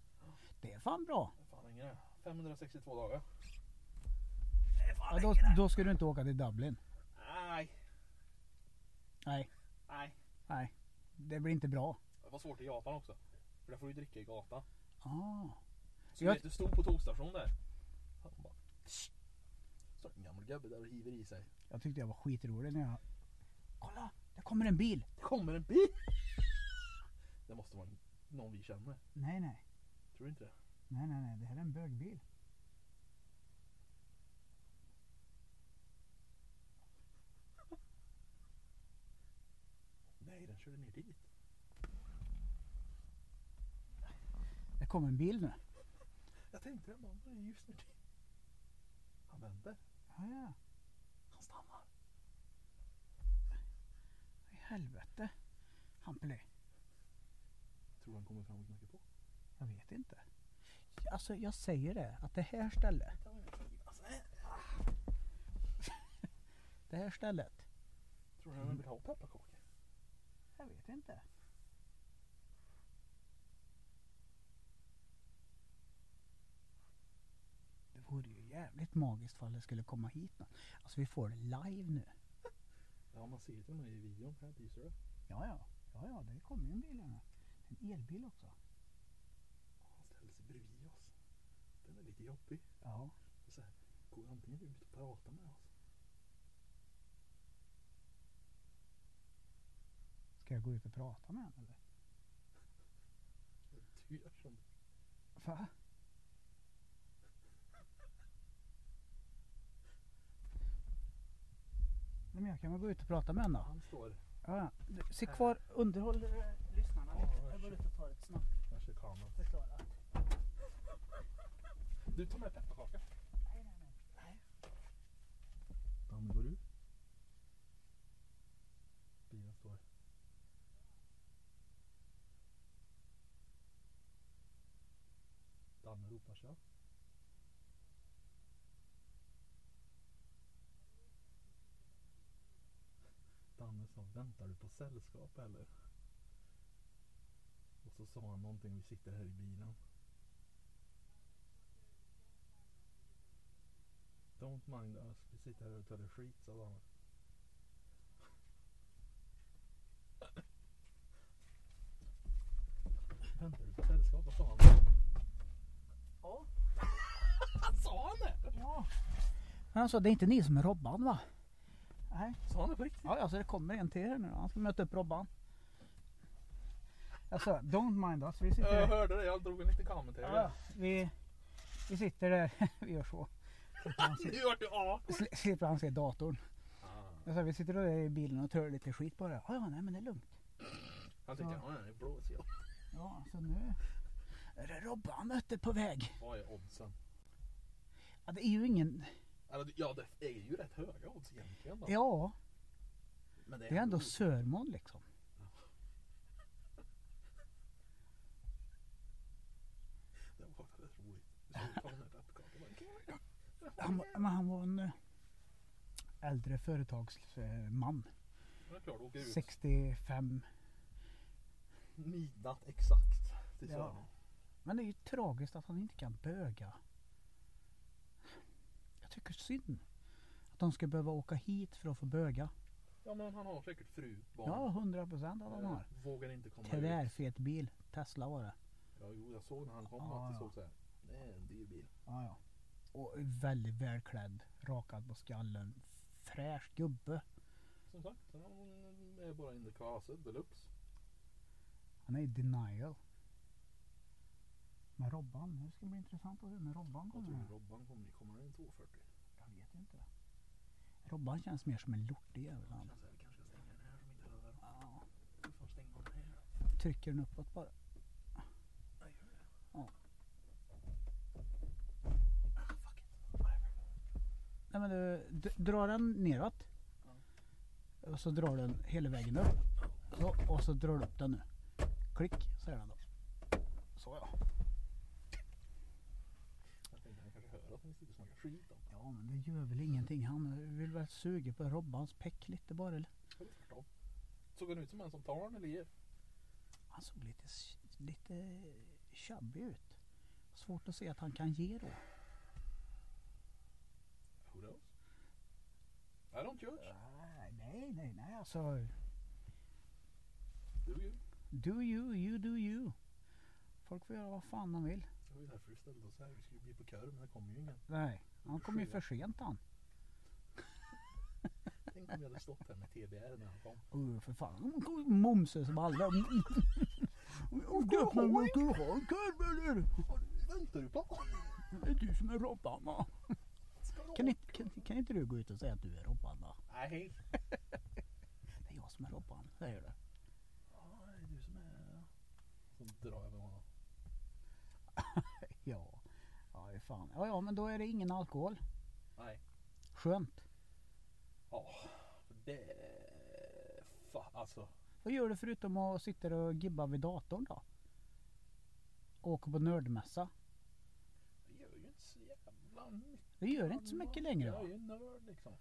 [0.61, 1.31] Det är fan bra.
[1.51, 1.97] Fan länge det.
[2.23, 3.21] 562 dagar.
[4.97, 6.75] Ja, då, då ska du inte åka till Dublin.
[7.47, 7.69] Nej.
[9.25, 9.49] Nej,
[9.87, 10.13] Nej.
[10.47, 10.73] nej.
[11.15, 11.97] Det blir inte bra.
[12.23, 13.15] Det var svårt i Japan också.
[13.65, 14.63] För där får du dricka i gatan.
[15.03, 15.62] Ah.
[16.13, 17.49] Så Jag- vet, du stod på tågstation där.
[18.23, 18.53] Han bara...
[18.85, 19.11] Så
[20.17, 21.45] en gammal gubbe där och hiver i sig.
[21.69, 22.95] Jag tyckte jag var skitrolig när jag...
[23.79, 24.09] Kolla!
[24.35, 25.03] Det kommer en bil!
[25.15, 25.87] Det kommer en bil!
[27.47, 27.89] Det måste vara
[28.29, 28.95] någon vi känner.
[29.13, 29.63] Nej, nej.
[30.17, 30.51] Tror du inte det?
[30.87, 31.37] Nej, nej, nej.
[31.39, 32.19] Det här är en bögbil.
[40.19, 41.15] Nej, den körde ner dit.
[44.79, 45.51] Det kommer en bil nu.
[46.53, 47.25] Jag tänkte det, man är just
[47.67, 47.85] ner dit.
[49.29, 49.75] Han vänder.
[50.17, 50.53] Ja, ja.
[51.33, 51.81] Han stannar.
[54.51, 55.29] helvete?
[56.01, 56.39] Hampeli,
[58.03, 58.97] Tror han kommer fram och knackar på?
[59.59, 60.19] jag vet inte.
[61.11, 63.27] Alltså jag säger det, att det här stället,
[63.85, 64.03] Alltså,
[66.89, 67.63] det här stället.
[68.43, 69.41] tror du han vill ha pepparkakor?
[70.57, 71.19] Jag vet inte.
[77.93, 80.49] Det vore ju jävligt magiskt ifall det skulle komma hit någon.
[80.83, 82.03] Alltså vi får det live nu.
[83.13, 84.35] Ja, man ser till och med i videon.
[84.41, 84.93] Här visar det.
[85.29, 85.57] Ja, ja.
[85.93, 87.19] Ja, ja, det kommer ju en bil här nu.
[87.69, 88.45] En elbil också.
[89.81, 90.99] Han ställer sig bredvid oss.
[91.87, 92.59] Den är lite jobbig.
[92.83, 93.09] Ja.
[93.47, 93.71] Så här,
[94.15, 95.63] går antingen ut och pratar med oss.
[100.43, 101.77] Ska jag gå ut och prata med honom eller?
[104.07, 104.57] Du gör som
[105.43, 105.67] Va?
[112.33, 114.15] Men jag kan väl gå ut och prata med honom han står.
[114.45, 114.69] Ja.
[114.87, 116.29] Du, Sitt kvar, underhåll eh,
[116.75, 117.47] lyssnarna Ja, lite.
[117.51, 118.43] Jag går ut och tar ett snack.
[118.69, 119.31] Där ser kameran.
[119.31, 119.75] Förklara.
[122.15, 122.99] Du tar med pepparkaka.
[123.49, 124.39] Nej, nej, nej.
[126.09, 126.59] Danne går ut.
[129.29, 129.77] Bilen står.
[135.83, 136.49] Danne ropar sig.
[136.49, 136.57] Danne
[143.93, 145.65] sa, väntar du på sällskap eller?
[147.83, 149.75] Och så sa han någonting, vi sitter här i bilen.
[154.39, 156.79] Don't mind us, vi sitter här och tar det skit, sa Danne.
[163.39, 164.25] Väntar du på sällskap?
[164.25, 164.57] Vad sa han?
[166.21, 166.45] Ja.
[167.83, 168.59] Sa han det?
[168.59, 168.87] ja.
[169.73, 171.19] Han sa, det är inte ni som är Robban va?
[172.13, 172.33] Nej.
[172.53, 173.01] Sa han det på riktigt?
[173.03, 174.27] Ja, alltså det kommer en till här nu.
[174.35, 175.27] Han ska möta upp Robban.
[177.31, 178.41] Alltså, don't mind us.
[178.41, 180.21] Vi Jag sitter, hörde det, jag drog en liten kommentar.
[180.21, 181.09] ja, vi,
[181.89, 182.51] vi sitter där.
[182.79, 183.27] vi gör så.
[183.83, 184.99] Slipper han se- Nu vart du A.
[185.07, 186.37] sli- Slipper han se datorn.
[187.25, 189.41] Jag sa, vi sitter där i bilen och trör lite skit på det.
[189.47, 190.23] Ja, ja, nej men det är lugnt.
[191.25, 191.71] Han tyckte, Ja.
[191.83, 192.37] det är blåsig.
[192.95, 193.73] Ja, så nu
[194.55, 196.15] är det Robban ute på väg.
[196.21, 196.91] Vad är oddsen?
[198.25, 199.05] Ja, det är ju ingen...
[199.75, 201.85] Ja, det är ju rätt höga odds egentligen då.
[201.89, 202.31] Ja,
[203.45, 204.07] Men det är ändå roligt.
[204.07, 205.01] Sörmån liksom.
[210.37, 211.23] Det var rätt roligt.
[213.77, 214.89] Han, var- men han var en eh,
[216.21, 218.03] äldre företagsman.
[218.69, 220.41] Det är klart, åker ut 65.
[221.95, 223.77] midnatt exakt till Ja.
[223.77, 224.05] Sörmån.
[224.63, 226.73] Men det är ju tragiskt att han inte kan böga.
[229.13, 229.79] Tycker synd.
[230.53, 232.49] Att de ska behöva åka hit för att få böga.
[233.03, 234.49] Ja, men han har säkert fru, barn.
[234.49, 235.73] Ja, 100 procent av de har.
[235.75, 236.71] Eh, Vågar inte komma ut.
[236.71, 237.69] Tvärfet bil.
[237.91, 238.53] Tesla var det.
[238.99, 240.69] Ja, jo, jag såg när han kom Ja, att det såg så här.
[241.07, 241.85] Det är en dyr bil.
[242.05, 242.37] Ja, ja.
[242.91, 244.39] Och väldigt välklädd.
[244.61, 245.73] Rakad på skallen.
[246.23, 247.21] Fräsch gubbe.
[247.91, 248.41] Som sagt, han
[249.19, 250.67] är bara in the closet deluxe.
[252.05, 252.95] Han är i denial.
[254.95, 257.47] Men Robban, det ska bli intressant att se när Robban Jag tror kommer.
[257.49, 258.99] Robban kommer, kommer det en 240?
[259.39, 259.97] Jag vet inte.
[261.05, 262.87] Robban känns mer som en lortig jävel han.
[262.87, 264.53] Känns vi kanske ska stänga den här som inte hör.
[264.61, 265.03] Ja.
[265.43, 266.77] Vi får stänga den här.
[266.81, 267.65] Trycker den uppåt bara.
[267.65, 269.37] Nej, gör det.
[269.73, 269.89] Ja.
[272.55, 273.39] Ah, fuck it.
[273.39, 273.69] Whatever.
[274.71, 276.63] Nej men du, d- drar den neråt.
[278.01, 279.57] Och så drar den hela vägen upp.
[280.19, 281.41] Så, och så drar du upp den nu.
[282.15, 282.33] Klick,
[282.65, 282.95] säger den då.
[283.95, 284.29] Så ja.
[286.91, 288.77] Jag tänkte han kanske hör att ni sitter och snackar skit om.
[289.03, 290.25] Ja men det gör väl ingenting.
[290.25, 292.95] Han vill väl suga på Robbans peck lite bara.
[292.95, 293.09] eller?
[293.37, 293.83] Tvärtom.
[294.53, 295.87] Såg han ut som en som tar den eller ger?
[296.87, 297.47] Han såg lite,
[297.97, 298.61] lite
[299.11, 299.93] chubby ut.
[300.53, 301.87] Svårt att se att han kan ge då.
[304.53, 304.81] Who knows?
[306.31, 306.95] I don't judge.
[307.17, 308.87] Nej, nej, nej, nej alltså.
[310.85, 311.13] Du ju.
[311.49, 312.91] Do you, you do you.
[313.87, 315.05] Folk får göra vad fan de vill.
[315.27, 316.27] Det var ju därför du ställde oss här.
[316.29, 317.75] Vi skulle bli på kör men det kom ju ingen.
[317.87, 319.57] Nej, han kom ju för sent han.
[321.93, 323.77] Tänk om vi hade stått här med TBR när han kom.
[323.91, 324.73] Oh, för fan.
[325.07, 326.09] Momsen som alla.
[327.49, 329.73] Ska du ha en korv eller?
[330.53, 331.05] Väntar du på?
[331.83, 333.05] Det är du som är Robban
[334.17, 336.55] Kan, inte- kan, kan inte du gå ut och säga att du är Robban va?
[336.73, 337.13] Nej.
[337.31, 339.87] Det är jag som är Robban, säger du.
[340.73, 342.03] Ja, det är du som är...
[342.77, 343.61] Så drar jag med honom.
[345.63, 345.87] Ja.
[346.53, 347.09] Ja, det är fan.
[347.15, 348.59] Ja, ja, men då är det ingen alkohol.
[349.17, 349.39] Nej.
[349.93, 350.41] Skönt.
[351.51, 351.65] Ja,
[352.45, 352.63] det
[354.11, 354.67] Fa, alltså.
[355.03, 357.61] Vad gör du förutom att sitta och gibba vid datorn då?
[359.21, 360.29] Åka på nördmässa?
[361.47, 363.39] Jag gör ju inte så jävla mycket.
[363.39, 364.59] Det gör inte så mycket längre Jag va?
[364.59, 365.53] är ju nörd liksom.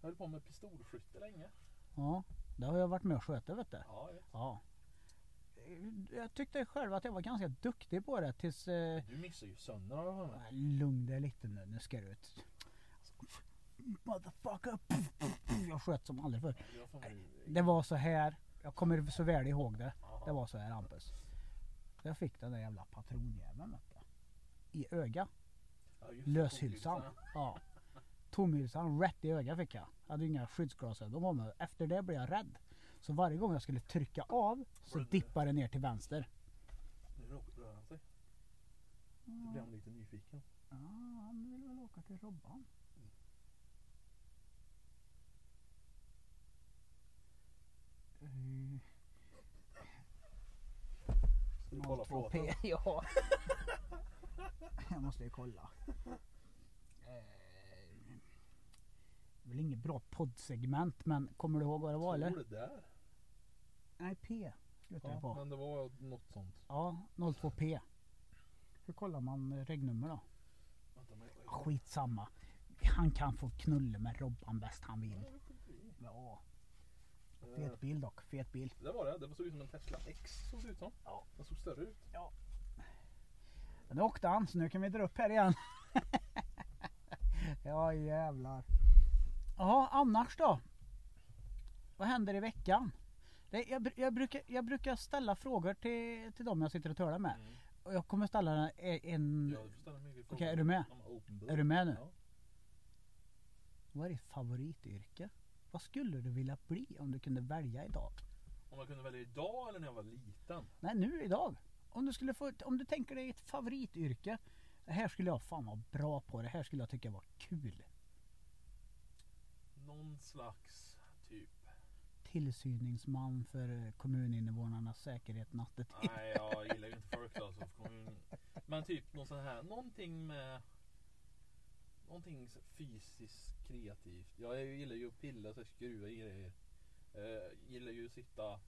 [0.00, 1.48] Jag höll på med pistolskytte länge.
[1.96, 2.24] Ja,
[2.58, 3.76] det har jag varit med och sköta vet du.
[3.88, 4.22] Ja, jag.
[4.32, 4.60] Ja.
[6.10, 8.68] Jag tyckte själv att jag var ganska duktig på det tills...
[8.68, 10.52] Eh, Du missar ju sönder för mig.
[10.52, 12.44] lugn dig lite nu, nu ska du ut.
[14.02, 14.78] Motherfucker!
[15.68, 16.54] Jag sköt som aldrig förr.
[17.46, 18.36] Det var så här.
[18.62, 19.92] Jag kommer så väl ihåg det.
[20.24, 21.12] Det var så här Hampus.
[22.02, 23.76] Så jag fick den där jävla patronjäveln.
[24.72, 25.28] I öga.
[26.00, 27.02] Ja, Löshylsan.
[27.34, 27.58] Ja.
[28.30, 29.86] Tomhylsan rätt i ögat fick jag.
[30.06, 31.52] Jag hade inga skyddsglasögon på mig.
[31.58, 32.58] Efter det blev jag rädd.
[33.08, 36.28] Så varje gång jag skulle trycka av så dippade det ner till vänster.
[37.16, 37.24] Nu
[37.56, 37.98] röra han sig.
[39.24, 40.42] Då blir han lite nyfiken.
[40.70, 40.76] Ja,
[41.26, 42.64] han vill väl åka till Robban.
[48.20, 48.80] Mm.
[51.66, 52.54] Ska du kolla 02P, plåten?
[52.62, 53.04] ja.
[54.90, 55.70] Jag måste ju kolla.
[55.86, 57.24] Eh,
[59.42, 62.30] Det är väl inget bra poddsegment men kommer du ihåg vad det var eller?
[62.30, 62.82] Tror det där?
[63.98, 64.52] Nej P
[64.88, 65.34] Ja, på.
[65.34, 66.54] men det var något sånt.
[66.68, 67.80] Ja 02P.
[68.86, 70.20] Hur kollar man regnummer då?
[70.94, 72.28] Vänta, men jag- Skitsamma.
[72.96, 75.24] Han kan få knulla med Robban bäst han vill.
[75.98, 76.02] Ja.
[76.02, 76.42] Ja,
[77.42, 78.20] Eh, fet bil dock.
[78.22, 78.74] Fet bil.
[78.82, 79.26] Det var det.
[79.26, 80.48] Det såg ut som en Tesla X.
[80.50, 80.92] Såg det ut som.
[81.04, 81.24] Ja.
[81.36, 81.96] Den såg större ut.
[83.88, 85.54] Men nu åkte han så nu kan vi dra upp här igen.
[87.64, 88.64] ja jävlar.
[89.58, 90.60] Ja annars då?
[91.96, 92.90] Vad händer i veckan?
[93.50, 97.18] Det, jag, jag, brukar, jag brukar ställa frågor till, till dem jag sitter och talar
[97.18, 97.34] med.
[97.40, 97.56] Mm.
[97.82, 99.00] Och jag kommer ställa en...
[99.02, 100.36] en Ja, du får ställa mycket frågor.
[100.36, 100.84] Okej, är du med?
[101.48, 101.96] Är du med nu?
[101.98, 102.10] Ja.
[103.92, 105.28] Vad är ditt favorityrke?
[105.70, 108.12] Vad skulle du vilja bli om du kunde välja idag?
[108.70, 110.64] Om jag kunde välja idag eller när jag var liten?
[110.80, 111.56] Nej nu idag.
[111.90, 114.38] Om du skulle få, om du tänker dig ett favorityrke.
[114.84, 116.42] Det här skulle jag fan vara bra på.
[116.42, 117.82] Det här skulle jag tycka var kul.
[119.86, 120.87] Någon slags.
[122.30, 126.10] Tillsyningsman för eh, kommuninvånarnas säkerhet nattetid.
[126.16, 128.18] Nej, jag gillar ju inte of kommun.
[128.66, 130.62] Men typ någon sån här, någonting med
[132.08, 134.38] Någonting fysiskt kreativt.
[134.38, 136.52] Jag gillar ju att pilla och skruva i grejer.
[137.14, 138.60] Eh, gillar ju att sitta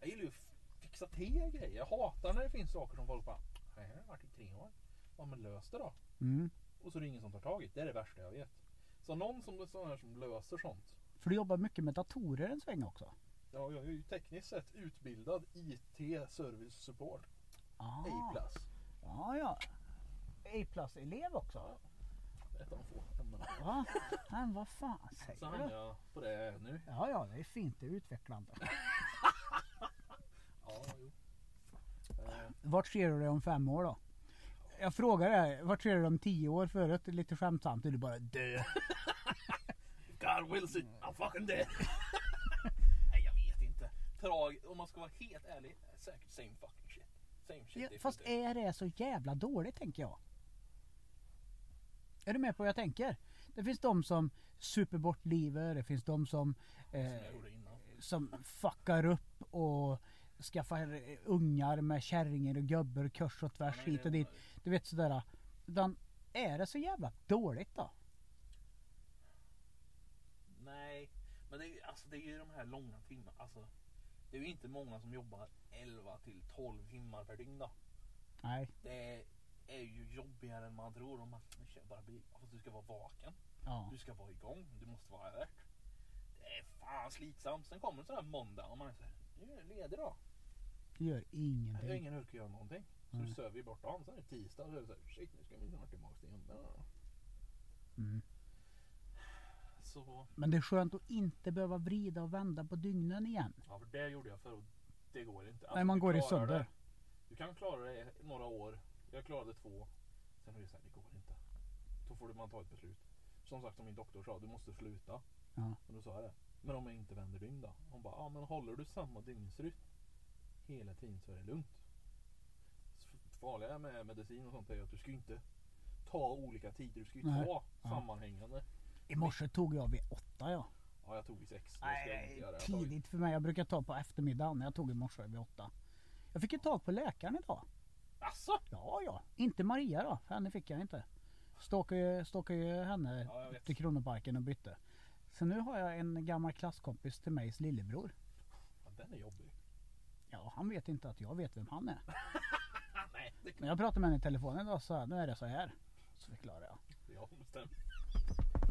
[0.00, 1.76] Jag gillar ju att fixa till grejer.
[1.76, 3.38] Jag hatar när det finns saker som folk bara
[3.74, 4.70] "Det här har jag varit i tre år.
[5.16, 5.92] Ja men lös det då.
[6.20, 6.50] Mm.
[6.82, 7.74] Och så är det ingen som tar tag i det.
[7.74, 8.50] Det är det värsta jag vet.
[9.00, 10.84] Så någon som, sån här som löser sånt.
[11.22, 13.04] För du jobbar mycket med datorer en sväng också.
[13.52, 17.26] Ja, jag är ju tekniskt sett utbildad IT service support.
[17.76, 18.00] Ah.
[18.00, 18.42] A+.
[19.02, 19.58] Ja, ja.
[20.44, 21.62] A-plus-elev också.
[22.60, 23.46] Ett av de få ämnena.
[23.64, 23.84] Va?
[24.30, 25.74] Men vad fan Så säger du?
[25.74, 26.80] jag på det nu.
[26.86, 27.76] Ja, ja, det är fint.
[27.80, 28.52] Det är utvecklande.
[30.66, 31.10] Ja, jo.
[32.18, 33.96] Eh, Vart ser du dig om fem år då?
[34.80, 37.06] Jag frågar dig, vart ser du dig om tio år förut?
[37.06, 37.82] Lite skämtsamt.
[37.82, 38.56] Du bara dö.
[40.50, 41.66] Wills it, I'm fucking dead.
[43.10, 43.90] Nej, jag vet inte.
[44.20, 47.06] Trag, om man ska vara helt ärlig, säkert same fucking shit.
[47.46, 47.92] Same shit.
[47.92, 50.18] Ja, fast är det så jävla dåligt tänker jag?
[52.24, 53.16] Är du med på vad jag tänker?
[53.54, 56.54] Det finns de som super bort livet, det finns de som,
[56.90, 57.16] Som eh,
[57.54, 57.76] innan.
[57.98, 60.02] som fuckar upp och
[60.52, 64.28] skaffar ungar med kärringar och gubbar kors och tvärs hit och dit.
[64.62, 65.22] Du vet sådär.
[65.66, 65.96] Utan
[66.32, 67.90] är det så jävla dåligt då?
[70.72, 71.10] Nej,
[71.50, 73.36] men det är, alltså, det är ju de här långa timmarna.
[73.38, 73.66] Alltså,
[74.30, 77.70] det är ju inte många som jobbar 11 till 12 timmar per dygn då.
[78.42, 78.68] Nej.
[78.82, 79.24] Det
[79.66, 81.20] är ju jobbigare än man tror.
[81.20, 82.22] Om man kör bara bil.
[82.32, 83.32] Alltså, du ska vara vaken.
[83.64, 83.88] Ja.
[83.92, 84.66] Du ska vara igång.
[84.80, 85.50] Du måste vara alert.
[86.40, 87.66] Det är fan slitsamt.
[87.66, 89.12] Sen kommer en sån här måndag och man är så här.
[89.40, 90.16] Nu är ledig då.
[90.98, 91.96] Det gör Jag har ingenting.
[91.96, 92.84] ingen ork att göra någonting.
[93.10, 93.26] Så Nej.
[93.26, 94.04] du söver ju bort dagen.
[94.04, 95.00] Sen är det tisdag och så är det så här.
[95.14, 96.56] Shit nu ska vi snart tillbaka till jobbet.
[97.96, 98.22] Mm.
[99.92, 103.52] Så Men det är skönt att inte behöva vrida och vända på dygnen igen.
[103.68, 104.62] ja, för det gjorde jag och
[105.12, 105.66] det går inte.
[105.66, 106.58] Alltså, Nej, man går i sönder.
[106.58, 106.66] det.
[107.28, 108.78] Du kan klara det några år.
[109.12, 109.86] Jag klarade två.
[110.44, 111.32] Sen är det så här, det går inte.
[112.08, 112.96] Då får man ta ett beslut.
[113.44, 115.20] Som sagt som min doktor sa, du måste sluta.
[115.54, 115.74] Ja.
[115.88, 116.32] Och då sa jag det.
[116.62, 117.72] Men om jag inte vänder dygn då?
[117.90, 119.74] Hon bara, ja men håller du samma dygnsrytm
[120.66, 121.66] hela tiden så är det lugnt.
[122.98, 125.40] S- Farliga med medicin och sånt är att du ska inte
[126.10, 127.00] ta olika tider.
[127.00, 127.44] Du ska ju Nej.
[127.46, 128.18] ta Ja.
[129.08, 130.68] I morse tog jag vid åtta ja.
[131.06, 131.78] Ja, jag tog vid sex.
[131.80, 133.32] Nej, tidigt för mig.
[133.32, 134.60] Jag brukar ta på eftermiddagen.
[134.60, 135.70] Jag tog i morse vid åtta.
[136.32, 137.64] Jag fick ju tag på läkaren idag.
[138.18, 138.58] Asså?
[138.70, 139.22] Ja, ja.
[139.36, 140.18] Inte Maria då.
[140.34, 141.04] Henne fick jag inte.
[141.58, 144.76] Stalkade ju, stalkade ju henne Ja, till Kronoparken och bytte.
[145.30, 148.14] Så nu har jag en gammal klasskompis till migs lillebror.
[148.96, 149.52] den är jobbig.
[150.30, 151.98] Ja, han vet inte att jag vet vem han är.
[153.12, 155.36] Nej, det När jag pratade med honom i telefonen då sa jag, nu är det
[155.36, 155.72] så här.
[156.18, 157.28] Så förklarade jag.
[157.28, 157.81] som bestämmer.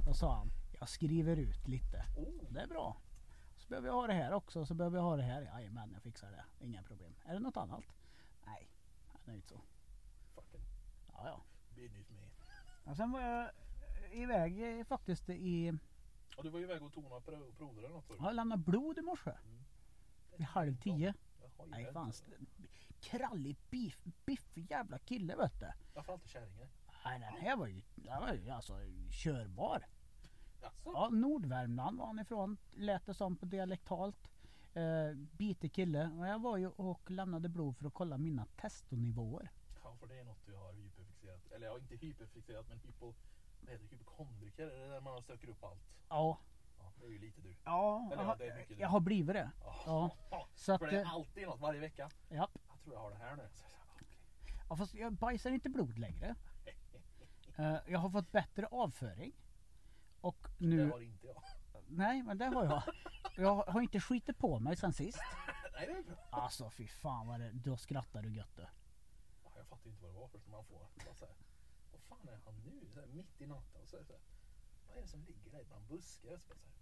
[0.05, 2.05] Då sa han, jag skriver ut lite.
[2.17, 2.97] Oh, Det är bra.
[3.57, 5.41] Så behöver jag ha det här också, så behöver jag ha det här.
[5.41, 6.65] Jajamän, jag fixar det.
[6.65, 7.15] Inga problem.
[7.25, 7.83] Är det något annat?
[8.45, 8.69] Nej,
[9.07, 9.61] han är inte så.
[10.35, 10.61] fucking
[11.13, 11.41] Ja, ja.
[11.75, 12.91] business man.
[12.91, 13.49] Och sen var jag
[14.11, 15.77] iväg eh, faktiskt i...
[16.37, 18.07] Och du var iväg och tona pro- prover eller något?
[18.07, 18.15] du?
[18.19, 19.31] Jag lämnade blod i morse.
[20.37, 21.13] Vid halv tio.
[21.41, 22.11] Jaha, Nej fan.
[23.01, 25.71] Krallig, biff, biffig jävla kille vet du.
[25.93, 26.67] Varför alltid kärringar?
[27.05, 28.73] Nej den här var ju, den var ju alltså
[29.11, 29.85] körbar.
[30.61, 30.91] Jaså?
[30.93, 32.57] Ja, Nordvärmland var han ifrån.
[32.71, 34.27] Lät det som på dialektalt.
[34.73, 36.07] Eh, bitig kille.
[36.19, 39.51] Och jag var ju och lämnade blod för att kolla mina testonivåer.
[39.83, 41.51] Ja, för det är något du har hyperfixerat.
[41.51, 43.13] Eller ja, inte hyperfixerat men hypo...
[43.61, 43.95] Vad heter det?
[43.95, 44.67] Hypokondriker?
[44.67, 45.81] Är det där man söker upp allt?
[46.09, 46.39] Ja,
[46.79, 47.55] Ja, det är ju lite du.
[47.65, 49.51] ja, Eller jag, ja, har, är mycket jag har blivit det.
[49.85, 50.11] Ja.
[50.31, 50.47] Ja.
[50.55, 52.09] Så att, För det är eh, alltid något varje vecka.
[52.29, 52.49] ja.
[52.67, 53.47] Jag tror jag har det här nu.
[53.51, 54.07] Så, okej.
[54.69, 56.35] ja, fast jag bajsar inte blod längre.
[57.57, 59.33] Eh, jag har fått bättre avföring.
[60.21, 61.43] Och Det nu, har inte jag.
[61.87, 62.83] nej men det har jag.
[63.37, 65.19] Jag har inte skitit på mig sen sist.
[65.73, 66.15] Nej, det är bra.
[66.31, 68.61] Alltså fy fan vad det, då skrattar du gött du.
[69.43, 70.87] Ja, Jag fattar inte vad det var först man får.
[71.15, 71.35] Så här,
[71.91, 72.89] vad fan är han nu?
[72.93, 73.87] Så här, mitt i natten.
[73.87, 74.21] Så här, så här,
[74.87, 76.37] vad är det som ligger där bland buskar?
[76.37, 76.73] Så bara så här,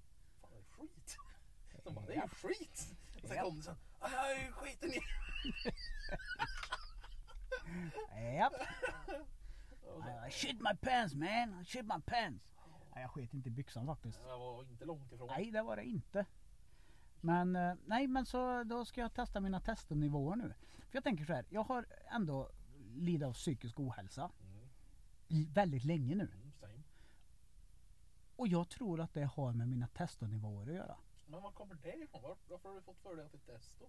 [0.41, 1.17] fan är det skit?
[1.83, 2.95] Så bara, det är ju skit!
[3.23, 4.99] Och sen kom det sen, "Ah, jag har ju skiten i...
[8.35, 8.53] Japp.
[10.27, 12.45] I shit my pants man, I shit my pants.
[12.95, 14.19] Nej, jag sket inte i byxan faktiskt.
[14.27, 15.27] Jag var inte långt ifrån.
[15.27, 16.25] Nej det var det inte.
[17.21, 20.53] Men eh, nej men så då ska jag testa mina testnivåer nu.
[20.89, 22.49] För jag tänker så här, jag har ändå
[22.95, 24.67] lidit av psykisk ohälsa Mm,
[25.27, 26.23] i väldigt länge nu.
[26.33, 26.83] mm, same.
[28.35, 30.97] Och jag tror att det har med mina testonivåer att göra.
[31.27, 32.21] Men var kommer det ifrån?
[32.21, 33.85] Var, varför har du fått för dig att det är testo?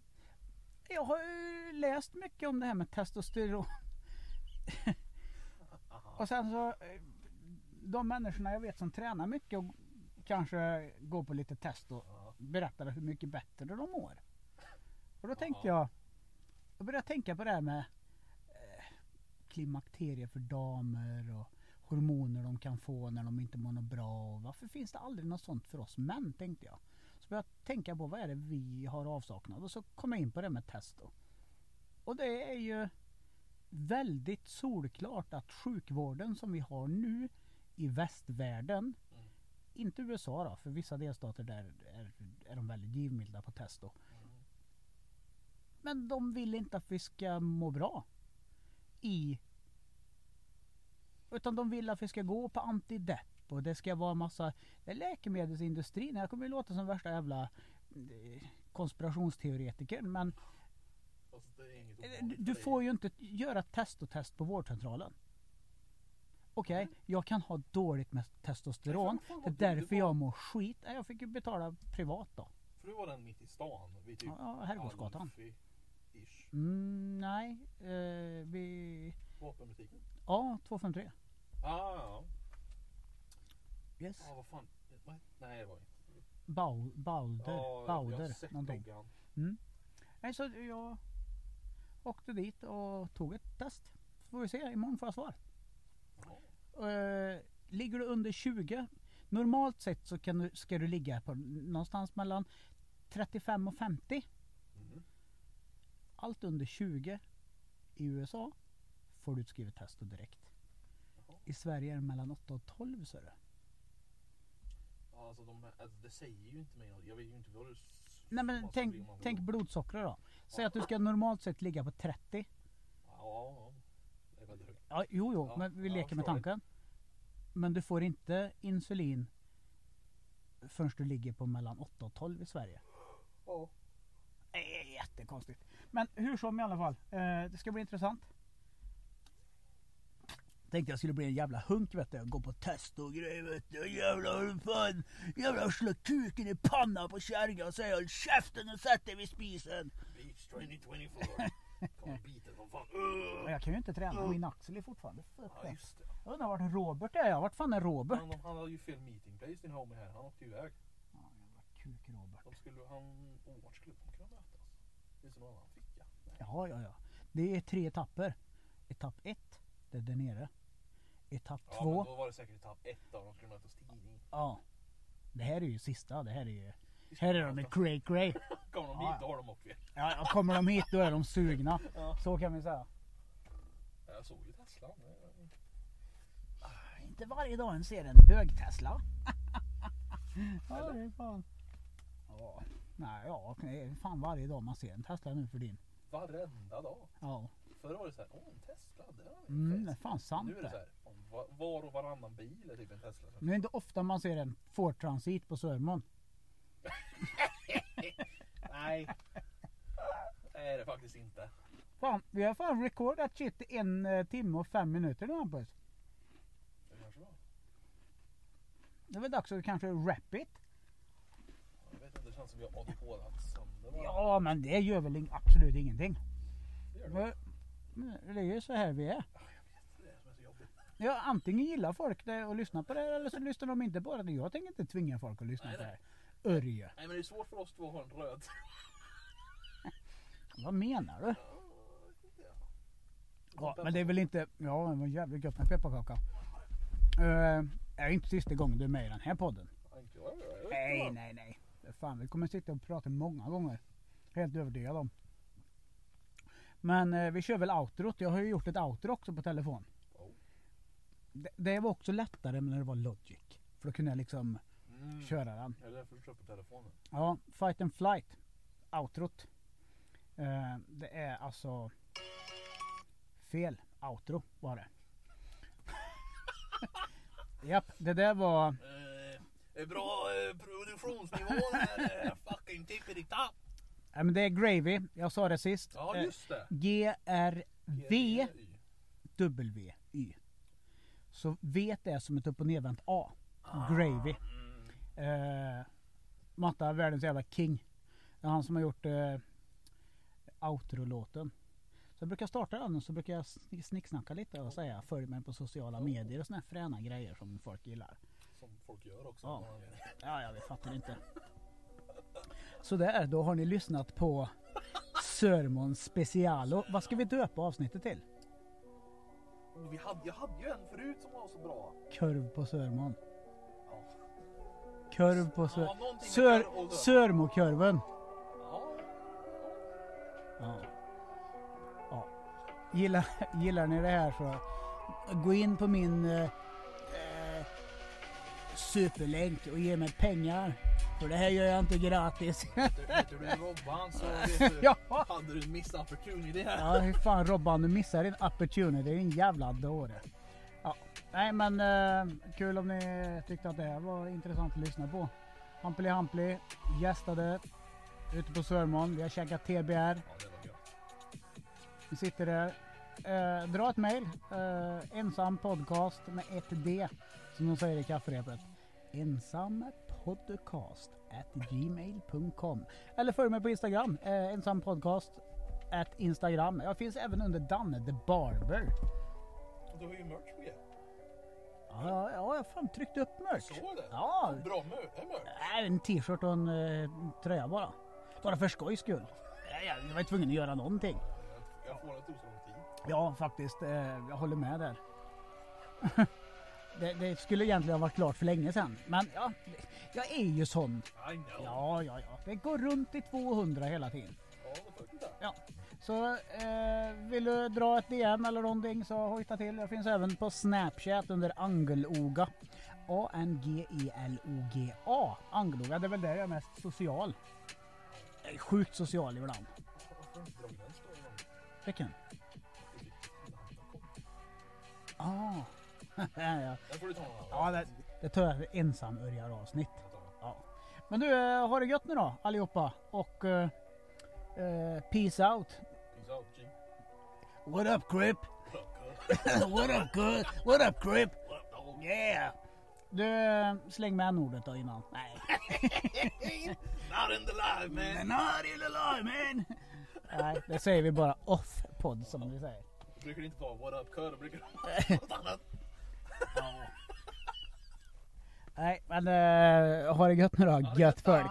[0.88, 3.64] Jag har ju läst mycket om det här med testosteron.
[5.90, 6.16] Aha.
[6.18, 7.00] Och sen så eh,
[7.82, 9.64] de människorna jag vet som tränar mycket och
[10.24, 12.34] kanske går på lite testo Ja.
[12.38, 14.20] berättar hur mycket bättre de mår.
[15.20, 15.74] Och då tänkte Ja.
[15.78, 15.88] jag,
[16.78, 17.78] jag började tänka på det här med
[18.48, 18.84] eh,
[19.48, 21.50] klimakterier för damer och
[21.84, 24.34] hormoner de kan få när de inte mår något bra.
[24.34, 26.78] Och varför finns det aldrig något sånt för oss män tänkte jag.
[27.18, 30.20] Så började jag tänka på vad är det vi har avsaknad och så kom jag
[30.20, 31.10] in på det med testo.
[32.04, 32.88] Och det är ju
[33.70, 37.28] väldigt solklart att sjukvården som vi har nu
[37.76, 39.24] i västvärlden Mm.
[39.74, 42.12] inte USA då, för vissa delstater där är,
[42.46, 43.90] är de väldigt givmilda på testo.
[44.10, 44.28] Mm.
[45.82, 48.04] Men de vill inte att vi ska må bra.
[49.00, 49.38] I...
[51.30, 54.52] Utan de vill att vi ska gå på antidepp och det ska vara massa...
[54.84, 56.16] Läkemedelsindustrin.
[56.16, 57.48] Jag kommer ju låta som värsta jävla
[57.90, 60.32] eh, konspirationsteoretiker men
[61.32, 65.12] Ovanligt du får ju inte göra testotest på vårdcentralen.
[66.54, 69.18] Okej, jag kan ha dåligt med testosteron.
[69.44, 70.84] Det är därför jag mår skit.
[70.86, 72.48] Jag fick ju betala privat då.
[72.80, 75.30] För du var den mitt i stan vid typ Ja, Herrgårdsgatan.
[76.52, 79.14] Mm, nej, eh, vi...
[79.40, 80.00] Vapenbutiken.
[80.26, 81.10] Ja, 253.
[81.64, 82.24] Ah, ja.
[83.98, 84.22] Yes.
[84.26, 84.66] Ja, vad fan.
[85.38, 85.90] Nej, det var inte.
[86.46, 87.44] Bau, Balder.
[87.52, 88.18] Ja, jag Bauder.
[88.18, 89.08] har sett loggan.
[90.20, 90.96] Nej, så jag
[92.02, 93.84] åkte dit och tog ett test.
[94.24, 95.34] Så får vi se, imorgon får jag svar.
[96.88, 97.38] Eh,
[97.68, 98.86] ligger du under 20
[99.28, 102.44] Normalt sett så kan du, ska du ligga på någonstans mellan
[103.08, 104.26] 35 och 50.
[104.76, 105.02] Mm.
[106.16, 107.18] Allt under 20
[107.96, 108.52] i USA
[109.20, 110.38] får du utskrivet testo direkt.
[111.44, 113.32] I Sverige är det mellan 8 och 12 så är det.
[115.16, 117.04] Alltså, de, alltså det säger ju inte mig något.
[117.06, 117.84] Jag vet ju inte vad s-
[118.30, 119.44] Nej men tänk, tänk då.
[119.44, 120.16] blodsockret då.
[120.46, 122.48] Säg att du ska normalt sett ligga på 30.
[123.06, 123.72] Ja, ja.
[124.38, 124.80] Det är väldigt högt.
[124.88, 126.42] Ja, jo, jo, Ja, men vi ja, leker med förstår det.
[126.42, 126.60] tanken.
[127.52, 129.26] Men du får inte insulin
[130.68, 132.80] förrän du ligger på mellan 8 och 12 i Sverige.
[133.46, 133.68] Ja.
[134.52, 135.60] Det är jättekonstigt.
[135.90, 136.96] Men hur som i alla fall.
[137.10, 138.20] Eh, det ska bli intressant.
[140.70, 142.24] Tänkte jag skulle bli en jävla hunk vet du.
[142.24, 143.88] Gå på test och grejer vet du.
[143.96, 145.02] Jävlar fan.
[145.36, 149.28] Jävlar slå kuken i pannan på kärringen och säga håll käften och sätt dig vid
[149.28, 149.90] spisen.
[150.16, 151.50] Beach 2024.
[152.00, 152.86] Kommer biten som fan.
[152.92, 153.44] Ugh.
[153.44, 154.26] Men jag kan ju inte träna.
[154.26, 155.74] Min axel är fortfarande fuck Ja.
[156.24, 157.40] Jag undrar vart Robert är.
[157.40, 158.18] Vart fan är Robert?
[158.18, 160.12] Han, han hade ju fel meeting place din homie här.
[160.12, 160.72] Han åkte iväg.
[161.12, 162.44] Ja, jävla kuk-Robert.
[162.44, 164.60] De skulle, han, vart skulle de kunna mötas?
[165.22, 166.04] Det någon annan ficka?
[166.38, 166.94] Ja, ja, ja.
[167.32, 168.34] Det är tre etapper.
[168.88, 169.60] Etapp ett,
[169.90, 170.48] det är där nere.
[171.30, 173.24] Etapp Ja, två, men då var det säkert etapp ett då.
[173.24, 174.20] De skulle mötas tidning.
[174.30, 174.60] ja.
[175.32, 176.22] Det här är ju sista.
[176.22, 176.72] Det här är ju
[177.20, 178.32] Här är de i cray cray.
[178.72, 179.78] Kommer de Ja, hit då har de åkt vet.
[179.94, 181.78] Ja, ja, kommer de hit då är de sugna.
[181.94, 182.16] Ja.
[182.24, 182.86] Så kan vi säga.
[184.06, 184.90] Jag såg ju Teslan.
[184.98, 185.20] Det-
[187.04, 189.00] Inte varje dag en ser en bög-Tesla.
[190.68, 191.44] ja, det är fan.
[192.28, 192.62] Ja,
[192.96, 193.56] nej, ja,
[194.02, 195.76] fan varje dag man ser en Tesla nu för din.
[196.10, 197.08] Varenda dag.
[197.20, 197.48] Ja,
[197.80, 200.58] Förr var det såhär, åh en Tesla, det var mm, det är fan sant Nu
[200.58, 200.88] är det såhär,
[201.58, 203.28] var- och varannan bil är typ en Tesla.
[203.28, 206.02] Är det inte ofta man ser en Ford Transit på Sörmån.
[208.72, 209.08] Nej.
[210.52, 211.50] Det är det faktiskt inte.
[212.00, 215.68] Fan, vi har fan recordat shit i en eh, timme och fem minuter nu Hampus.
[216.90, 217.28] Det kanske var.
[219.08, 220.48] Det är väl dags att kanske wrap it.
[221.92, 224.04] Jag vet inte, det känns som vi har ADHD sönder bara.
[224.04, 226.16] Ja, men det gör väl absolut ingenting.
[226.94, 227.14] Det gör det.
[227.14, 227.32] Men-
[228.00, 229.24] men Det är ju så här vi är.
[230.96, 234.16] Ja, antingen gillar folk det och lyssnar på det eller så lyssnar de inte på
[234.16, 234.32] det.
[234.32, 235.98] Jag tänker inte tvinga folk att lyssna Nej, på det här.
[236.44, 236.90] Örje.
[236.96, 238.42] Nej men det är svårt för oss två att ha en röd.
[240.64, 241.34] Vad menar du?
[243.54, 244.46] Ja, men det är väl inte...
[244.58, 246.14] Ja, det var jävligt gött med pepparkaka.
[247.20, 247.64] Uh,
[247.96, 249.68] är inte sista gången du är med i den här podden.
[250.70, 251.60] Nej, nej, nej.
[251.92, 253.78] Fan, vi kommer sitta och prata många gånger.
[254.32, 255.10] Helt övertygad om.
[256.80, 258.20] Men eh, vi kör väl outrot.
[258.20, 259.84] Jag har ju gjort ett outro också på telefon.
[260.14, 260.26] Oh.
[261.32, 263.38] Det, det var också lättare när det var Logic.
[263.78, 264.58] För då kunde jag liksom
[265.02, 265.26] Mm.
[265.26, 265.74] köra den.
[265.80, 266.92] Det är därför du köper telefonen.
[267.10, 268.36] Ja, Fight and Flight.
[268.90, 269.46] Outrot.
[270.36, 271.90] Eh, det är alltså
[273.48, 274.86] fel outro var det.
[277.68, 278.68] Japp, det där var...
[279.74, 282.26] Eh, bra eh, produktionsnivå där.
[282.26, 283.54] eh, fucking tippity-tapp.
[284.20, 285.00] Ja, men det är Gravy.
[285.14, 285.90] Jag sa det sist.
[285.94, 286.66] Ja Eh, just det.
[286.70, 288.46] G-R-V
[289.36, 290.32] W-Y.
[291.30, 293.32] Så V är som ett upp och nedvänt A.
[293.90, 294.34] Gravy.
[295.16, 295.78] Mm.
[295.80, 295.86] Eh,
[296.54, 297.84] Matta är världens jävla king.
[298.40, 299.36] Det är han som har gjort eh,
[300.60, 301.50] outro-låten.
[302.18, 305.26] Så jag brukar starta den och så brukar jag sn- snicksnacka lite och säga följ
[305.26, 308.18] mig på sociala medier och såna här fräna grejer som folk gillar.
[308.58, 309.46] Som folk gör också.
[309.46, 309.78] Ja.
[310.22, 311.16] Ja, jag fattar inte.
[312.82, 314.48] Så där, då har ni lyssnat på
[315.22, 316.84] Sörmon Specialo.
[316.92, 318.18] Vad ska vi döpa avsnittet till?
[319.90, 321.92] Vi hade, jag hade ju en förut som var så bra.
[322.12, 323.14] Kurv på Sörmon.
[323.90, 324.02] Ja.
[325.12, 325.82] Kurv på Sör...
[325.82, 326.78] Ja, Sör...
[326.78, 326.92] och.
[326.92, 328.00] Sörmokurven.
[328.70, 328.82] Ja.
[330.60, 330.74] Ja.
[332.10, 332.26] ja.
[332.92, 334.54] Gillar, gillar ni det här så
[335.44, 336.50] gå in på min eh,
[338.80, 340.72] superlänk och ge mig pengar.
[341.20, 342.64] För det här gör jag inte gratis.
[342.74, 344.24] Heter du Robban så
[344.58, 344.96] vet du, Ja.
[345.08, 346.78] hade du en missed opportunity här.
[346.94, 349.14] Ja, hur fan Robban, du missar din opportunity.
[349.14, 350.12] Din jävla dåre.
[350.82, 350.96] Ja.
[351.32, 355.28] Nej men eh, kul om ni tyckte att det här var intressant att lyssna på.
[355.82, 356.58] Hampeli Hampli
[357.02, 357.58] gästade
[358.34, 359.16] ute på Sörmån.
[359.16, 360.20] Vi har käkat TBR.
[360.62, 360.70] Ja.
[362.08, 362.72] Vi sitter där.
[363.24, 364.22] Eh, dra ett mail.
[364.52, 367.08] Eh, ensam podcast med ett D.
[367.56, 368.60] Som de säger i kafferepet.
[369.12, 369.84] Ensam
[370.24, 372.84] podcast at gmail.com.
[373.16, 374.18] Eller följ mig på Instagram.
[374.22, 375.32] Eh, ensam podcast
[375.92, 376.80] at Instagram.
[376.84, 378.86] Jag finns även under Danne the Barber.
[379.98, 380.72] Du har ju merch på G.
[381.90, 383.62] Ja, ja, jag har fan tryckt upp merch.
[383.62, 384.04] Så är det?
[384.10, 384.54] Ja.
[384.64, 385.42] Bra mer- merch.
[385.72, 387.10] Nej, en t-shirt och en eh,
[387.42, 387.92] tröja bara.
[388.42, 389.26] Bara för skojs skull.
[389.86, 391.18] Jag, jag, var tvungen att göra någonting.
[391.86, 392.74] Jag får det tog så lång tid.
[393.08, 393.82] Ja, faktiskt.
[393.82, 393.90] Eh,
[394.28, 394.96] jag håller med där.
[397.00, 398.96] det, det skulle egentligen ha varit klart för länge sedan.
[399.06, 399.52] Men ja,
[400.12, 401.02] jag är ju sån.
[401.64, 402.38] Ja, ja, ja.
[402.44, 404.36] Det går runt i 200 hela tiden.
[405.40, 405.54] Ja.
[406.00, 409.76] Så eh, vill du dra ett DM eller någonting så hojta till.
[409.76, 412.48] Jag finns även på Snapchat under Angeloga.
[413.08, 414.16] A-N-G-E-L-O-G-A.
[415.50, 417.34] Angeloga, det är väl där jag är mest social.
[418.42, 419.66] Jag är sjukt social ibland.
[421.84, 422.08] Vilken?
[425.16, 425.54] Ah.
[426.34, 426.76] Ja.
[426.90, 427.86] Den får du ta någon ja det,
[428.20, 429.18] det tar jag för ensam
[429.62, 429.88] avsnitt.
[430.02, 430.30] Jag tar den.
[430.40, 430.56] Ja.
[431.08, 432.92] Men du, eh, ha det gött nu då allihopa.
[433.10, 433.68] Och eh,
[434.56, 435.68] eh, peace out.
[435.68, 436.62] Peace out, G.
[437.64, 438.36] What up crip?
[439.70, 440.46] What up, good?
[440.64, 441.30] What up crip?
[442.02, 442.52] Yeah!
[443.10, 445.02] Du, släng med n-ordet då innan.
[445.12, 445.36] Nej.
[447.10, 448.28] Not in the live, man.
[448.28, 449.64] Not in the lie man!
[450.38, 452.82] Nej, det säger vi bara off-podd som vi säger.
[453.14, 454.24] Jag brukar inte ta what up, cut.
[454.24, 455.60] Jag brukar ta något annat.
[458.74, 461.50] Nej, men uh, ha det gött nu då, gött folk.